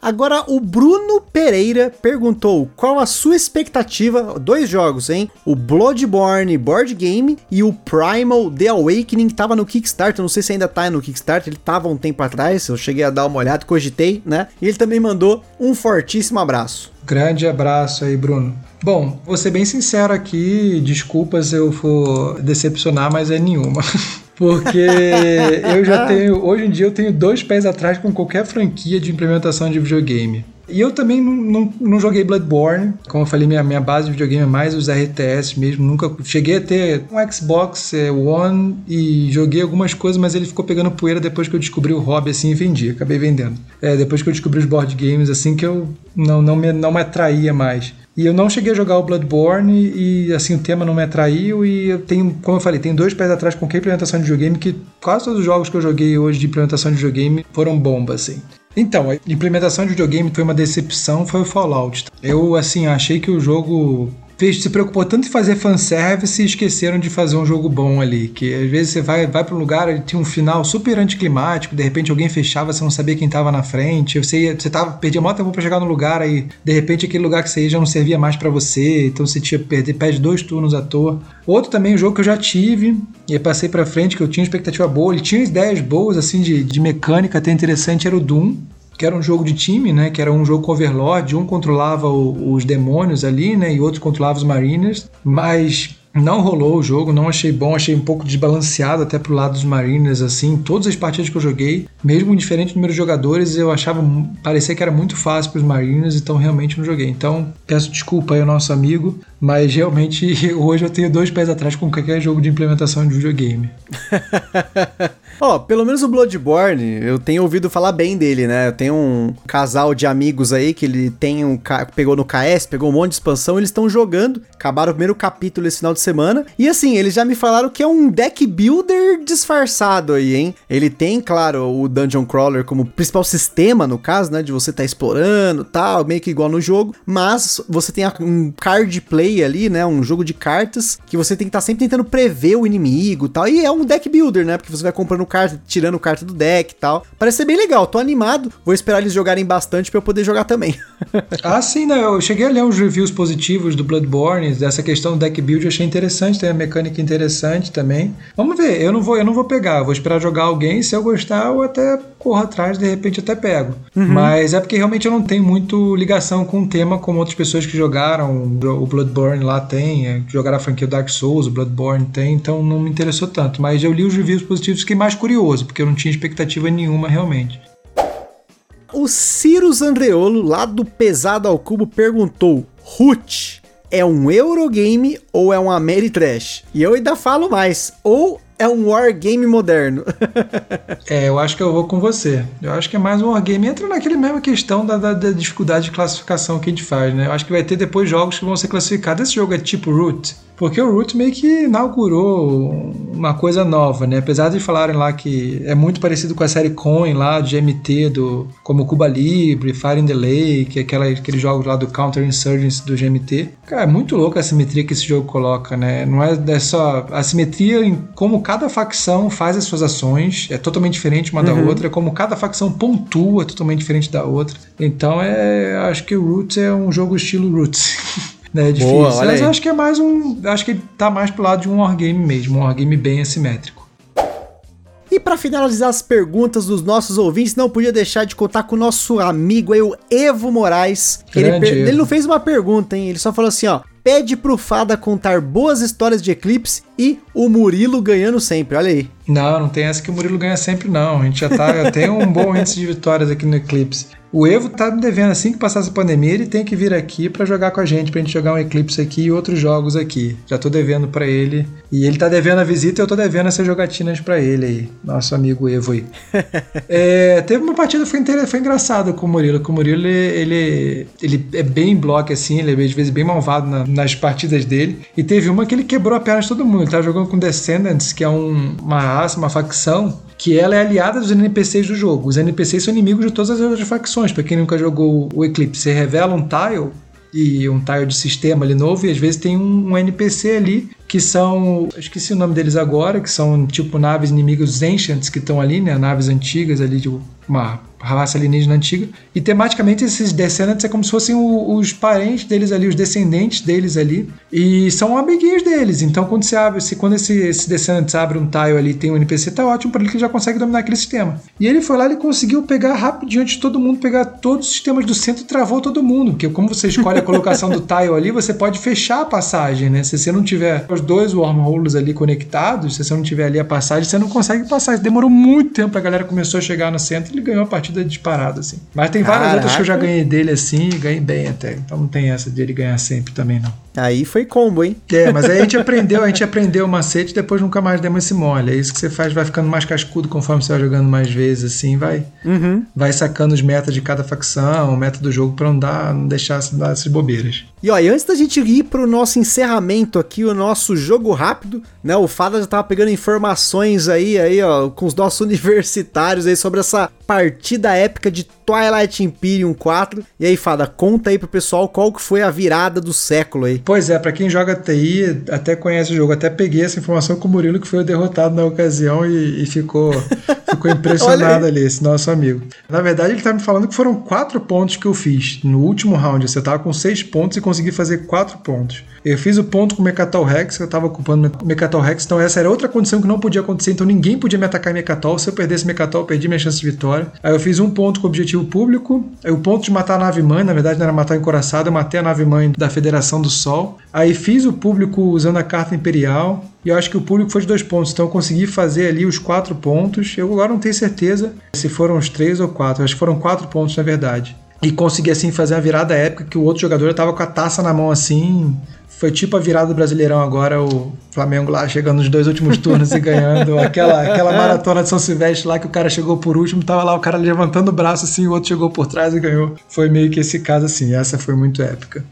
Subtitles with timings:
[0.00, 4.38] Agora, o Bruno Pereira perguntou qual a sua expectativa.
[4.38, 5.30] Dois jogos, hein?
[5.44, 10.22] O Bloodborne Board Game e o Primal The Awakening, que tava no Kickstarter.
[10.22, 12.68] Não sei se ainda tá no Kickstarter, ele tava um tempo atrás.
[12.68, 14.48] Eu cheguei a dar uma olhada, cogitei, né?
[14.60, 16.92] E ele também mandou um fortíssimo abraço.
[17.04, 18.54] Grande abraço aí, Bruno.
[18.82, 23.82] Bom, vou ser bem sincero aqui, desculpa se eu for decepcionar, mas é nenhuma.
[24.38, 24.78] Porque
[25.76, 29.10] eu já tenho, hoje em dia eu tenho dois pés atrás com qualquer franquia de
[29.10, 30.44] implementação de videogame.
[30.68, 32.92] E eu também não, não, não, joguei Bloodborne.
[33.08, 35.84] Como eu falei, minha, minha base de videogame é mais os RTS mesmo.
[35.84, 40.64] Nunca cheguei a ter um Xbox é, One e joguei algumas coisas, mas ele ficou
[40.64, 42.90] pegando poeira depois que eu descobri o hobby assim e vendi.
[42.90, 43.58] Acabei vendendo.
[43.80, 46.92] É, depois que eu descobri os board games assim que eu não, não, me, não
[46.92, 47.94] me atraía mais.
[48.18, 51.64] E eu não cheguei a jogar o Bloodborne e assim o tema não me atraiu
[51.64, 54.58] e eu tenho, como eu falei, tem dois pés atrás com qualquer implementação de videogame
[54.58, 58.14] que quase todos os jogos que eu joguei hoje de implementação de videogame foram bomba
[58.14, 58.42] assim.
[58.76, 62.06] Então, a implementação de videogame foi uma decepção, foi o Fallout.
[62.20, 66.98] Eu assim achei que o jogo fez, se preocupou tanto em fazer fanservice e esqueceram
[66.98, 68.28] de fazer um jogo bom ali.
[68.28, 71.74] Que às vezes você vai, vai para um lugar, ele tinha um final super anticlimático,
[71.74, 74.92] de repente alguém fechava, você não sabia quem estava na frente, você, ia, você tava,
[74.92, 77.70] perdia muito tempo para chegar no lugar, aí de repente aquele lugar que você ia
[77.70, 81.20] já não servia mais para você, então você tinha perder, perde dois turnos à toa.
[81.44, 82.96] Outro também, um jogo que eu já tive,
[83.28, 86.62] e passei para frente, que eu tinha expectativa boa, ele tinha ideias boas, assim, de,
[86.62, 88.54] de mecânica até interessante, era o Doom
[88.98, 90.10] que era um jogo de time, né?
[90.10, 93.72] Que era um jogo com overlord, um controlava o, os demônios ali, né?
[93.72, 98.00] E outro controlava os mariners, mas não rolou o jogo, não achei bom, achei um
[98.00, 100.56] pouco desbalanceado até pro lado dos Mariners, assim.
[100.56, 104.04] Todas as partidas que eu joguei, mesmo em diferente número de jogadores, eu achava,
[104.42, 107.08] parecia que era muito fácil pros Mariners, então realmente não joguei.
[107.08, 111.76] Então, peço desculpa aí ao nosso amigo, mas realmente hoje eu tenho dois pés atrás
[111.76, 113.70] com qualquer jogo de implementação de videogame.
[115.40, 118.68] Ó, pelo menos o Bloodborne, eu tenho ouvido falar bem dele, né?
[118.68, 121.58] Eu tenho um casal de amigos aí que ele tem um
[121.94, 125.68] pegou no KS, pegou um monte de expansão, eles estão jogando, acabaram o primeiro capítulo
[125.68, 126.44] esse final de semana.
[126.58, 130.54] E assim, eles já me falaram que é um deck builder disfarçado aí, hein?
[130.68, 134.84] Ele tem, claro, o Dungeon Crawler como principal sistema, no caso, né, de você tá
[134.84, 139.86] explorando, tal, meio que igual no jogo, mas você tem um card play ali, né,
[139.86, 143.28] um jogo de cartas que você tem que estar tá sempre tentando prever o inimigo,
[143.28, 143.46] tal.
[143.46, 144.56] E é um deck builder, né?
[144.56, 147.06] Porque você vai comprando carta, tirando carta do deck e tal.
[147.18, 148.52] Parece ser bem legal, tô animado.
[148.64, 150.74] Vou esperar eles jogarem bastante para eu poder jogar também.
[151.44, 152.02] ah, sim, né?
[152.02, 155.68] Eu cheguei a ler uns reviews positivos do Bloodborne, dessa questão do deck build, eu
[155.68, 158.14] achei interessante, tem uma mecânica interessante também.
[158.36, 161.02] Vamos ver, eu não vou, eu não vou pegar, vou esperar jogar alguém, se eu
[161.02, 163.74] gostar, eu até corro atrás, de repente até pego.
[163.94, 164.08] Uhum.
[164.08, 167.66] Mas é porque realmente eu não tenho muito ligação com o tema como outras pessoas
[167.66, 172.34] que jogaram, o Bloodborne lá tem, é, jogaram a franquia Dark Souls, o Bloodborne tem,
[172.34, 173.60] então não me interessou tanto.
[173.62, 177.08] Mas eu li os reviews positivos, fiquei mais curioso, porque eu não tinha expectativa nenhuma
[177.08, 177.60] realmente.
[178.92, 183.60] O Cirus Andreolo, lá do Pesado ao Cubo, perguntou: Ruth,
[183.90, 186.64] é um Eurogame ou é um Ameritrash?
[186.72, 190.04] E eu ainda falo mais, ou é um wargame moderno.
[191.08, 192.44] é, eu acho que eu vou com você.
[192.60, 193.68] Eu acho que é mais um wargame.
[193.68, 197.26] Entra naquele mesma questão da, da, da, dificuldade de classificação que a gente faz, né?
[197.26, 199.28] Eu acho que vai ter depois jogos que vão ser classificados.
[199.28, 200.36] Esse jogo é tipo Root.
[200.58, 204.18] Porque o Root meio que inaugurou uma coisa nova, né?
[204.18, 208.10] Apesar de falarem lá que é muito parecido com a série Coin lá, de GMT,
[208.10, 212.84] do, como Cuba Libre, Fire in the Lake, aquela, aqueles jogos lá do Counter Insurgency
[212.84, 213.50] do GMT.
[213.66, 216.04] Cara, é muito louco a simetria que esse jogo coloca, né?
[216.04, 220.56] Não é, é só a simetria em como cada facção faz as suas ações, é
[220.56, 221.46] totalmente diferente uma uhum.
[221.46, 224.56] da outra, como cada facção pontua é totalmente diferente da outra.
[224.80, 227.98] Então é, acho que o Roots é um jogo estilo Roots.
[228.54, 228.70] né?
[228.70, 228.96] É difícil.
[228.96, 230.38] Boa, Mas eu acho que é mais um.
[230.46, 233.86] Acho que ele tá mais pro lado de um wargame mesmo, um wargame bem assimétrico.
[235.10, 238.78] E para finalizar as perguntas dos nossos ouvintes, não podia deixar de contar com o
[238.78, 241.22] nosso amigo aí, o Evo Moraes.
[241.36, 243.10] Ele, ele, não fez uma pergunta, hein?
[243.10, 247.46] Ele só falou assim, ó pede pro Fada contar boas histórias de Eclipse e o
[247.46, 248.74] Murilo ganhando sempre.
[248.74, 249.06] Olha aí.
[249.26, 251.20] Não, não tem essa que o Murilo ganha sempre, não.
[251.20, 251.90] A gente já tá.
[251.92, 254.06] tem um bom índice de vitórias aqui no Eclipse.
[254.32, 257.28] O Evo tá me devendo assim que passar essa pandemia, ele tem que vir aqui
[257.28, 260.36] para jogar com a gente, pra gente jogar um Eclipse aqui e outros jogos aqui.
[260.46, 261.66] Já tô devendo para ele.
[261.90, 264.88] E ele tá devendo a visita e eu tô devendo essas jogatinas para ele aí,
[265.02, 266.04] nosso amigo Evo aí.
[266.88, 269.60] é, teve uma partida que foi, foi engraçada com o Murilo.
[269.60, 273.24] Com o Murilo, ele, ele, ele é bem bloco assim, ele é às vezes bem
[273.24, 275.00] malvado na, nas partidas dele.
[275.16, 276.82] E teve uma que ele quebrou a perna de todo mundo.
[276.82, 280.80] Ele tava jogando com Descendants, que é um, uma raça, uma facção que ela é
[280.80, 282.28] aliada dos NPCs do jogo.
[282.28, 284.17] Os NPCs são inimigos de todas as outras facções.
[284.32, 286.90] Para quem nunca jogou o Eclipse, você revela um tile
[287.32, 290.90] e um tile de sistema ali novo e às vezes tem um, um NPC ali
[291.08, 295.58] que são, esqueci o nome deles agora, que são tipo naves inimigas Ancients que estão
[295.58, 299.08] ali, né, naves antigas ali, tipo uma raça alienígena antiga.
[299.34, 303.96] E tematicamente esses descendants é como se fossem os parentes deles ali, os descendentes deles
[303.96, 304.28] ali.
[304.52, 306.02] E são amiguinhos deles.
[306.02, 309.16] Então quando você abre, se quando esse, esse descendants abre um tile ali tem um
[309.16, 311.40] NPC, tá ótimo para ele que já consegue dominar aquele sistema.
[311.58, 314.72] E ele foi lá e conseguiu pegar rapidinho antes de todo mundo, pegar todos os
[314.72, 316.32] sistemas do centro e travou todo mundo.
[316.32, 320.02] Porque como você escolhe a colocação do tile ali, você pode fechar a passagem, né?
[320.02, 323.64] Se você não tiver os dois wormholes ali conectados, se você não tiver ali a
[323.64, 324.98] passagem, você não consegue passar.
[324.98, 328.04] Demorou muito tempo, a galera começou a chegar no centro e ele ganhou a partida
[328.04, 328.78] disparada, assim.
[328.94, 329.56] Mas tem várias Caraca.
[329.56, 331.72] outras que eu já ganhei dele assim e ganhei bem até.
[331.74, 333.72] Então não tem essa de ele ganhar sempre também, não.
[333.98, 334.96] Aí foi combo, hein?
[335.12, 338.00] É, mas aí a gente aprendeu, a gente aprendeu o macete e depois nunca mais
[338.00, 338.72] demos esse mole.
[338.72, 341.72] É isso que você faz, vai ficando mais cascudo conforme você vai jogando mais vezes,
[341.72, 342.84] assim, vai uhum.
[342.94, 346.26] vai sacando os metas de cada facção, o meta do jogo pra não, dar, não
[346.26, 347.64] deixar dar essas bobeiras.
[347.82, 351.82] E ó, e antes da gente ir pro nosso encerramento aqui, o nosso jogo rápido,
[352.02, 352.16] né?
[352.16, 356.80] O Fada já tava pegando informações aí, aí, ó, com os nossos universitários aí sobre
[356.80, 360.24] essa partida épica de Twilight Imperium 4.
[360.40, 363.78] E aí, Fada, conta aí pro pessoal qual que foi a virada do século aí.
[363.88, 367.48] Pois é, para quem joga TI, até conhece o jogo, até peguei essa informação com
[367.48, 370.12] o Murilo, que foi o derrotado na ocasião e, e ficou,
[370.68, 372.60] ficou impressionado ali, esse nosso amigo.
[372.86, 376.16] Na verdade, ele tá me falando que foram quatro pontos que eu fiz no último
[376.16, 376.46] round.
[376.46, 379.02] Você tava com seis pontos e consegui fazer quatro pontos.
[379.24, 382.40] Eu fiz o ponto com o Mecatol Rex, eu tava ocupando o Mecatol Rex, então
[382.40, 385.38] essa era outra condição que não podia acontecer, então ninguém podia me atacar em Mecatol.
[385.38, 387.26] Se eu perdesse Mecatol, eu perdi minha chance de vitória.
[387.42, 390.18] Aí eu fiz um ponto com o objetivo público, aí o ponto de matar a
[390.18, 392.88] nave mãe, na verdade não era matar o encoraçado, eu matei a nave mãe da
[392.88, 393.67] Federação do Sol.
[394.12, 397.60] Aí fiz o público usando a carta Imperial, e eu acho que o público foi
[397.60, 400.36] de dois pontos, então eu consegui fazer ali os quatro pontos.
[400.36, 403.68] Eu agora não tenho certeza se foram os três ou quatro, acho que foram quatro
[403.68, 407.32] pontos na verdade e consegui assim fazer uma virada épica que o outro jogador estava
[407.32, 408.76] com a taça na mão assim,
[409.08, 413.10] foi tipo a virada do Brasileirão agora, o Flamengo lá chegando nos dois últimos turnos
[413.10, 413.76] e ganhando.
[413.78, 417.14] Aquela, aquela maratona de São Silvestre lá que o cara chegou por último, tava lá
[417.14, 419.74] o cara levantando o braço assim, o outro chegou por trás e ganhou.
[419.88, 422.24] Foi meio que esse caso assim, essa foi muito épica.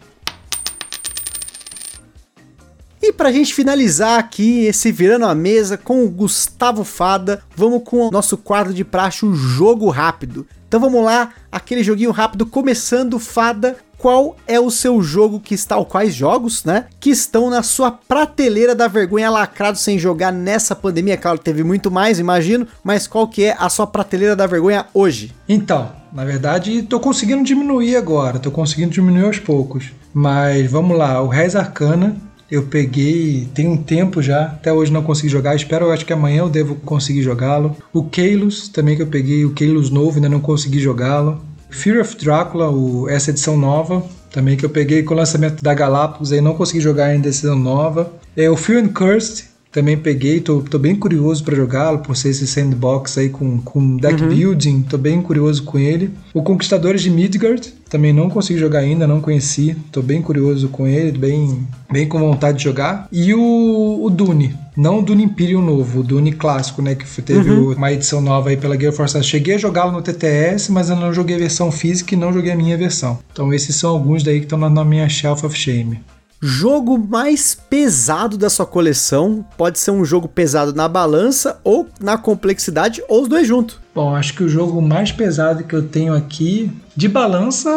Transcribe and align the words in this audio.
Pra 3.16 3.32
gente 3.32 3.54
finalizar 3.54 4.18
aqui 4.18 4.66
esse 4.66 4.92
Virando 4.92 5.24
a 5.24 5.34
Mesa 5.34 5.76
com 5.76 6.04
o 6.04 6.08
Gustavo 6.08 6.84
Fada, 6.84 7.42
vamos 7.56 7.82
com 7.84 8.06
o 8.06 8.10
nosso 8.10 8.36
quadro 8.36 8.74
de 8.74 8.84
praxe, 8.84 9.24
o 9.24 9.34
Jogo 9.34 9.88
Rápido. 9.88 10.46
Então 10.68 10.78
vamos 10.78 11.04
lá, 11.04 11.30
aquele 11.50 11.82
joguinho 11.82 12.10
rápido 12.10 12.44
começando, 12.44 13.18
Fada 13.18 13.76
qual 13.98 14.36
é 14.46 14.60
o 14.60 14.70
seu 14.70 15.02
jogo 15.02 15.40
que 15.40 15.54
está, 15.54 15.76
ou 15.76 15.84
quais 15.84 16.14
jogos, 16.14 16.64
né, 16.64 16.84
que 17.00 17.10
estão 17.10 17.48
na 17.50 17.62
sua 17.62 17.90
prateleira 17.90 18.74
da 18.74 18.88
vergonha 18.88 19.30
lacrado 19.30 19.78
sem 19.78 19.98
jogar 19.98 20.32
nessa 20.32 20.76
pandemia? 20.76 21.16
Claro, 21.16 21.38
teve 21.38 21.64
muito 21.64 21.90
mais, 21.90 22.18
imagino, 22.18 22.66
mas 22.84 23.06
qual 23.06 23.26
que 23.26 23.44
é 23.44 23.56
a 23.58 23.68
sua 23.68 23.86
prateleira 23.86 24.36
da 24.36 24.46
vergonha 24.46 24.86
hoje? 24.92 25.34
Então, 25.48 25.90
na 26.12 26.24
verdade, 26.24 26.82
tô 26.82 27.00
conseguindo 27.00 27.42
diminuir 27.42 27.96
agora, 27.96 28.38
tô 28.38 28.50
conseguindo 28.50 28.92
diminuir 28.92 29.24
aos 29.24 29.38
poucos. 29.38 29.90
Mas 30.12 30.70
vamos 30.70 30.96
lá, 30.96 31.20
o 31.20 31.28
Rez 31.28 31.54
Arcana, 31.54 32.16
eu 32.50 32.64
peguei 32.64 33.48
tem 33.54 33.66
um 33.66 33.76
tempo 33.76 34.22
já, 34.22 34.44
até 34.44 34.72
hoje 34.72 34.92
não 34.92 35.02
consegui 35.02 35.28
jogar. 35.28 35.54
Espero, 35.54 35.90
acho 35.90 36.06
que 36.06 36.12
amanhã 36.12 36.40
eu 36.40 36.48
devo 36.48 36.76
conseguir 36.76 37.22
jogá-lo. 37.22 37.76
O 37.92 38.04
Keilos 38.04 38.68
também 38.68 38.96
que 38.96 39.02
eu 39.02 39.06
peguei, 39.06 39.44
o 39.44 39.52
Keilos 39.52 39.90
novo, 39.90 40.16
ainda 40.16 40.28
não 40.28 40.40
consegui 40.40 40.78
jogá-lo. 40.78 41.40
Fear 41.70 42.00
of 42.00 42.16
Drácula, 42.16 42.70
o, 42.70 43.08
essa 43.08 43.30
edição 43.30 43.56
nova, 43.56 44.02
também 44.30 44.56
que 44.56 44.64
eu 44.64 44.70
peguei 44.70 45.02
com 45.02 45.14
o 45.14 45.16
lançamento 45.16 45.62
da 45.62 45.74
Galápagos, 45.74 46.32
aí 46.32 46.40
não 46.40 46.54
consegui 46.54 46.80
jogar 46.80 47.06
ainda 47.06 47.28
essa 47.28 47.46
edição 47.46 47.58
nova. 47.58 48.12
É 48.36 48.48
o 48.48 48.56
Fear 48.56 48.84
and 48.84 48.88
Cursed, 48.88 49.44
Também 49.76 49.98
peguei, 49.98 50.40
tô, 50.40 50.62
tô 50.62 50.78
bem 50.78 50.96
curioso 50.96 51.44
para 51.44 51.54
jogá-lo, 51.54 51.98
por 51.98 52.16
ser 52.16 52.30
esse 52.30 52.46
sandbox 52.46 53.18
aí 53.18 53.28
com, 53.28 53.60
com 53.60 53.98
deck 53.98 54.22
uhum. 54.22 54.28
building, 54.30 54.80
tô 54.80 54.96
bem 54.96 55.20
curioso 55.20 55.64
com 55.64 55.78
ele. 55.78 56.10
O 56.32 56.42
Conquistadores 56.42 57.02
de 57.02 57.10
Midgard, 57.10 57.74
também 57.90 58.10
não 58.10 58.30
consegui 58.30 58.58
jogar 58.58 58.78
ainda, 58.78 59.06
não 59.06 59.20
conheci, 59.20 59.76
tô 59.92 60.00
bem 60.00 60.22
curioso 60.22 60.70
com 60.70 60.86
ele, 60.86 61.18
bem, 61.18 61.68
bem 61.92 62.08
com 62.08 62.18
vontade 62.18 62.56
de 62.56 62.64
jogar. 62.64 63.06
E 63.12 63.34
o, 63.34 64.00
o 64.02 64.08
Dune, 64.08 64.56
não 64.74 65.00
o 65.00 65.02
Dune 65.02 65.24
Imperium 65.24 65.60
novo, 65.60 66.00
o 66.00 66.02
Dune 66.02 66.32
clássico, 66.32 66.80
né, 66.80 66.94
que 66.94 67.04
teve 67.20 67.50
uhum. 67.50 67.74
uma 67.74 67.92
edição 67.92 68.22
nova 68.22 68.48
aí 68.48 68.56
pela 68.56 68.80
Gear 68.80 68.94
Force. 68.94 69.22
Cheguei 69.22 69.56
a 69.56 69.58
jogá-lo 69.58 69.92
no 69.92 70.00
TTS, 70.00 70.70
mas 70.70 70.88
eu 70.88 70.96
não 70.96 71.12
joguei 71.12 71.36
a 71.36 71.40
versão 71.40 71.70
física 71.70 72.14
e 72.14 72.18
não 72.18 72.32
joguei 72.32 72.52
a 72.52 72.56
minha 72.56 72.78
versão. 72.78 73.18
Então 73.30 73.52
esses 73.52 73.76
são 73.76 73.90
alguns 73.90 74.22
daí 74.22 74.38
que 74.38 74.46
estão 74.46 74.58
na, 74.58 74.70
na 74.70 74.86
minha 74.86 75.06
Shelf 75.06 75.44
of 75.44 75.54
Shame. 75.54 76.00
Jogo 76.40 76.98
mais 76.98 77.54
pesado 77.54 78.36
da 78.36 78.50
sua 78.50 78.66
coleção 78.66 79.44
pode 79.56 79.78
ser 79.78 79.90
um 79.90 80.04
jogo 80.04 80.28
pesado 80.28 80.74
na 80.74 80.86
balança 80.86 81.58
ou 81.64 81.88
na 81.98 82.18
complexidade, 82.18 83.02
ou 83.08 83.22
os 83.22 83.28
dois 83.28 83.48
juntos. 83.48 83.78
Bom, 83.94 84.14
acho 84.14 84.34
que 84.34 84.44
o 84.44 84.48
jogo 84.48 84.82
mais 84.82 85.10
pesado 85.10 85.64
que 85.64 85.74
eu 85.74 85.82
tenho 85.82 86.12
aqui, 86.12 86.70
de 86.94 87.08
balança, 87.08 87.70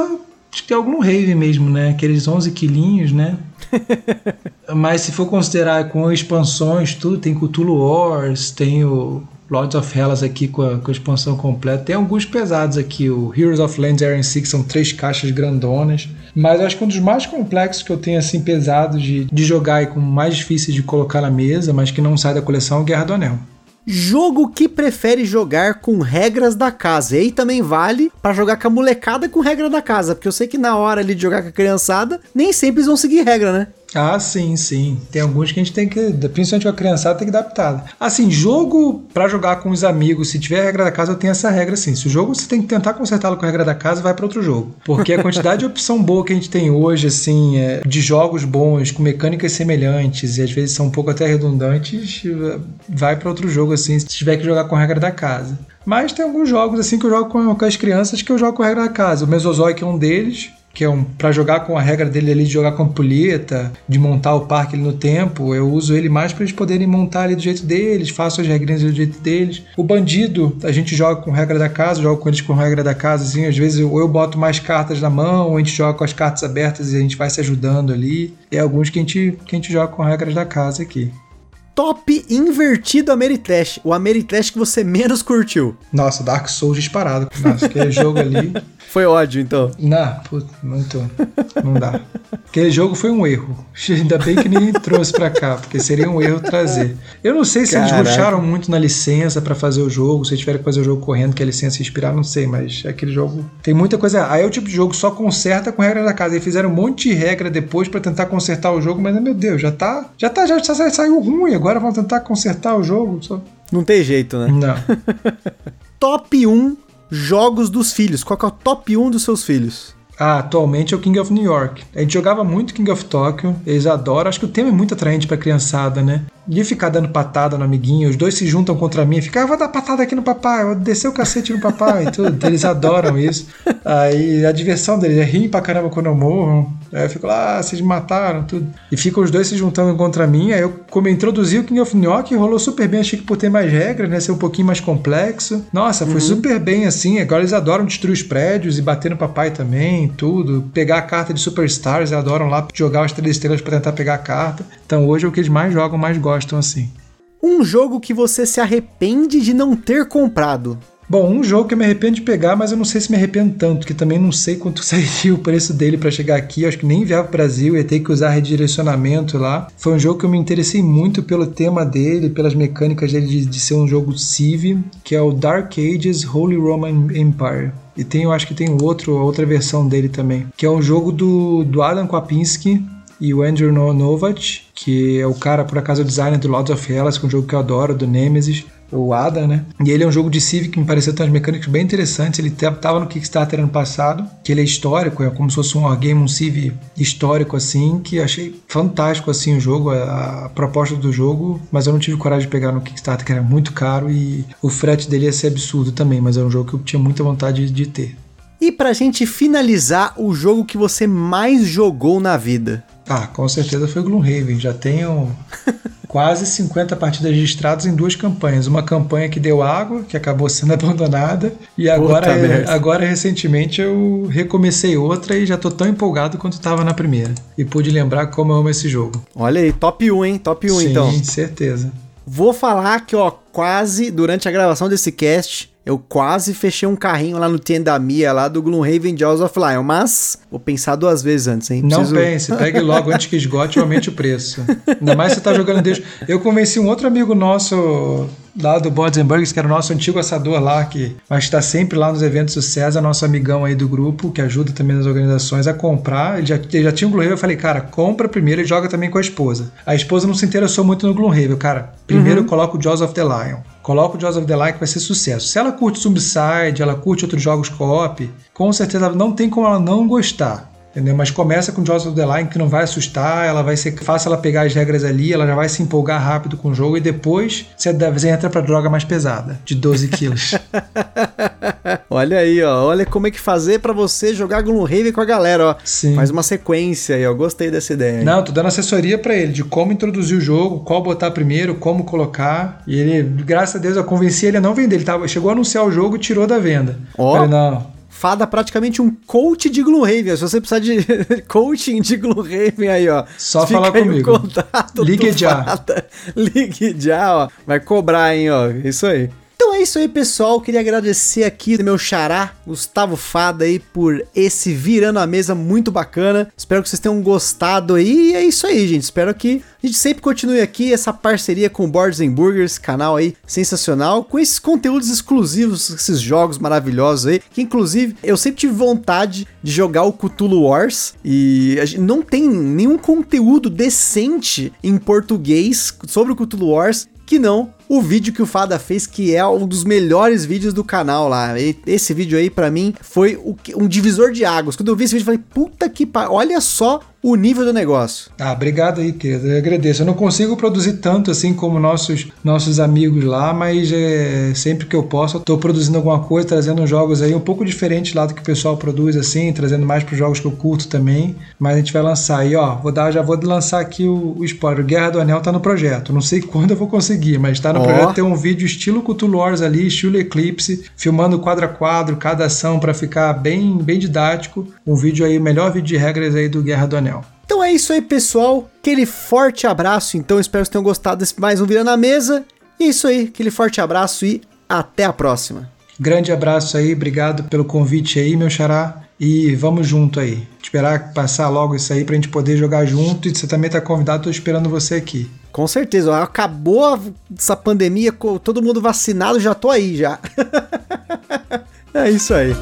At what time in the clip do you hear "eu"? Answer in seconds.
17.91-17.97, 30.27-30.31, 41.11-41.15, 57.05-57.09, 58.31-58.37, 65.53-65.69, 73.77-73.99, 73.99-74.07, 97.23-97.35, 136.07-136.15, 137.03-137.09, 140.61-140.73, 161.73-161.77, 162.71-162.77, 166.61-166.69, 170.25-170.29, 178.23-178.31, 187.53-187.59, 201.87-201.93, 206.75-206.79, 223.81-224.27, 228.51-228.57, 235.89-235.97, 246.27-246.41, 257.33-257.37, 293.95-294.03, 328.21-328.35, 344.89-344.95, 345.23-345.25, 349.47-349.57, 350.01-350.05, 354.95-355.03, 360.45-360.51, 366.71-366.77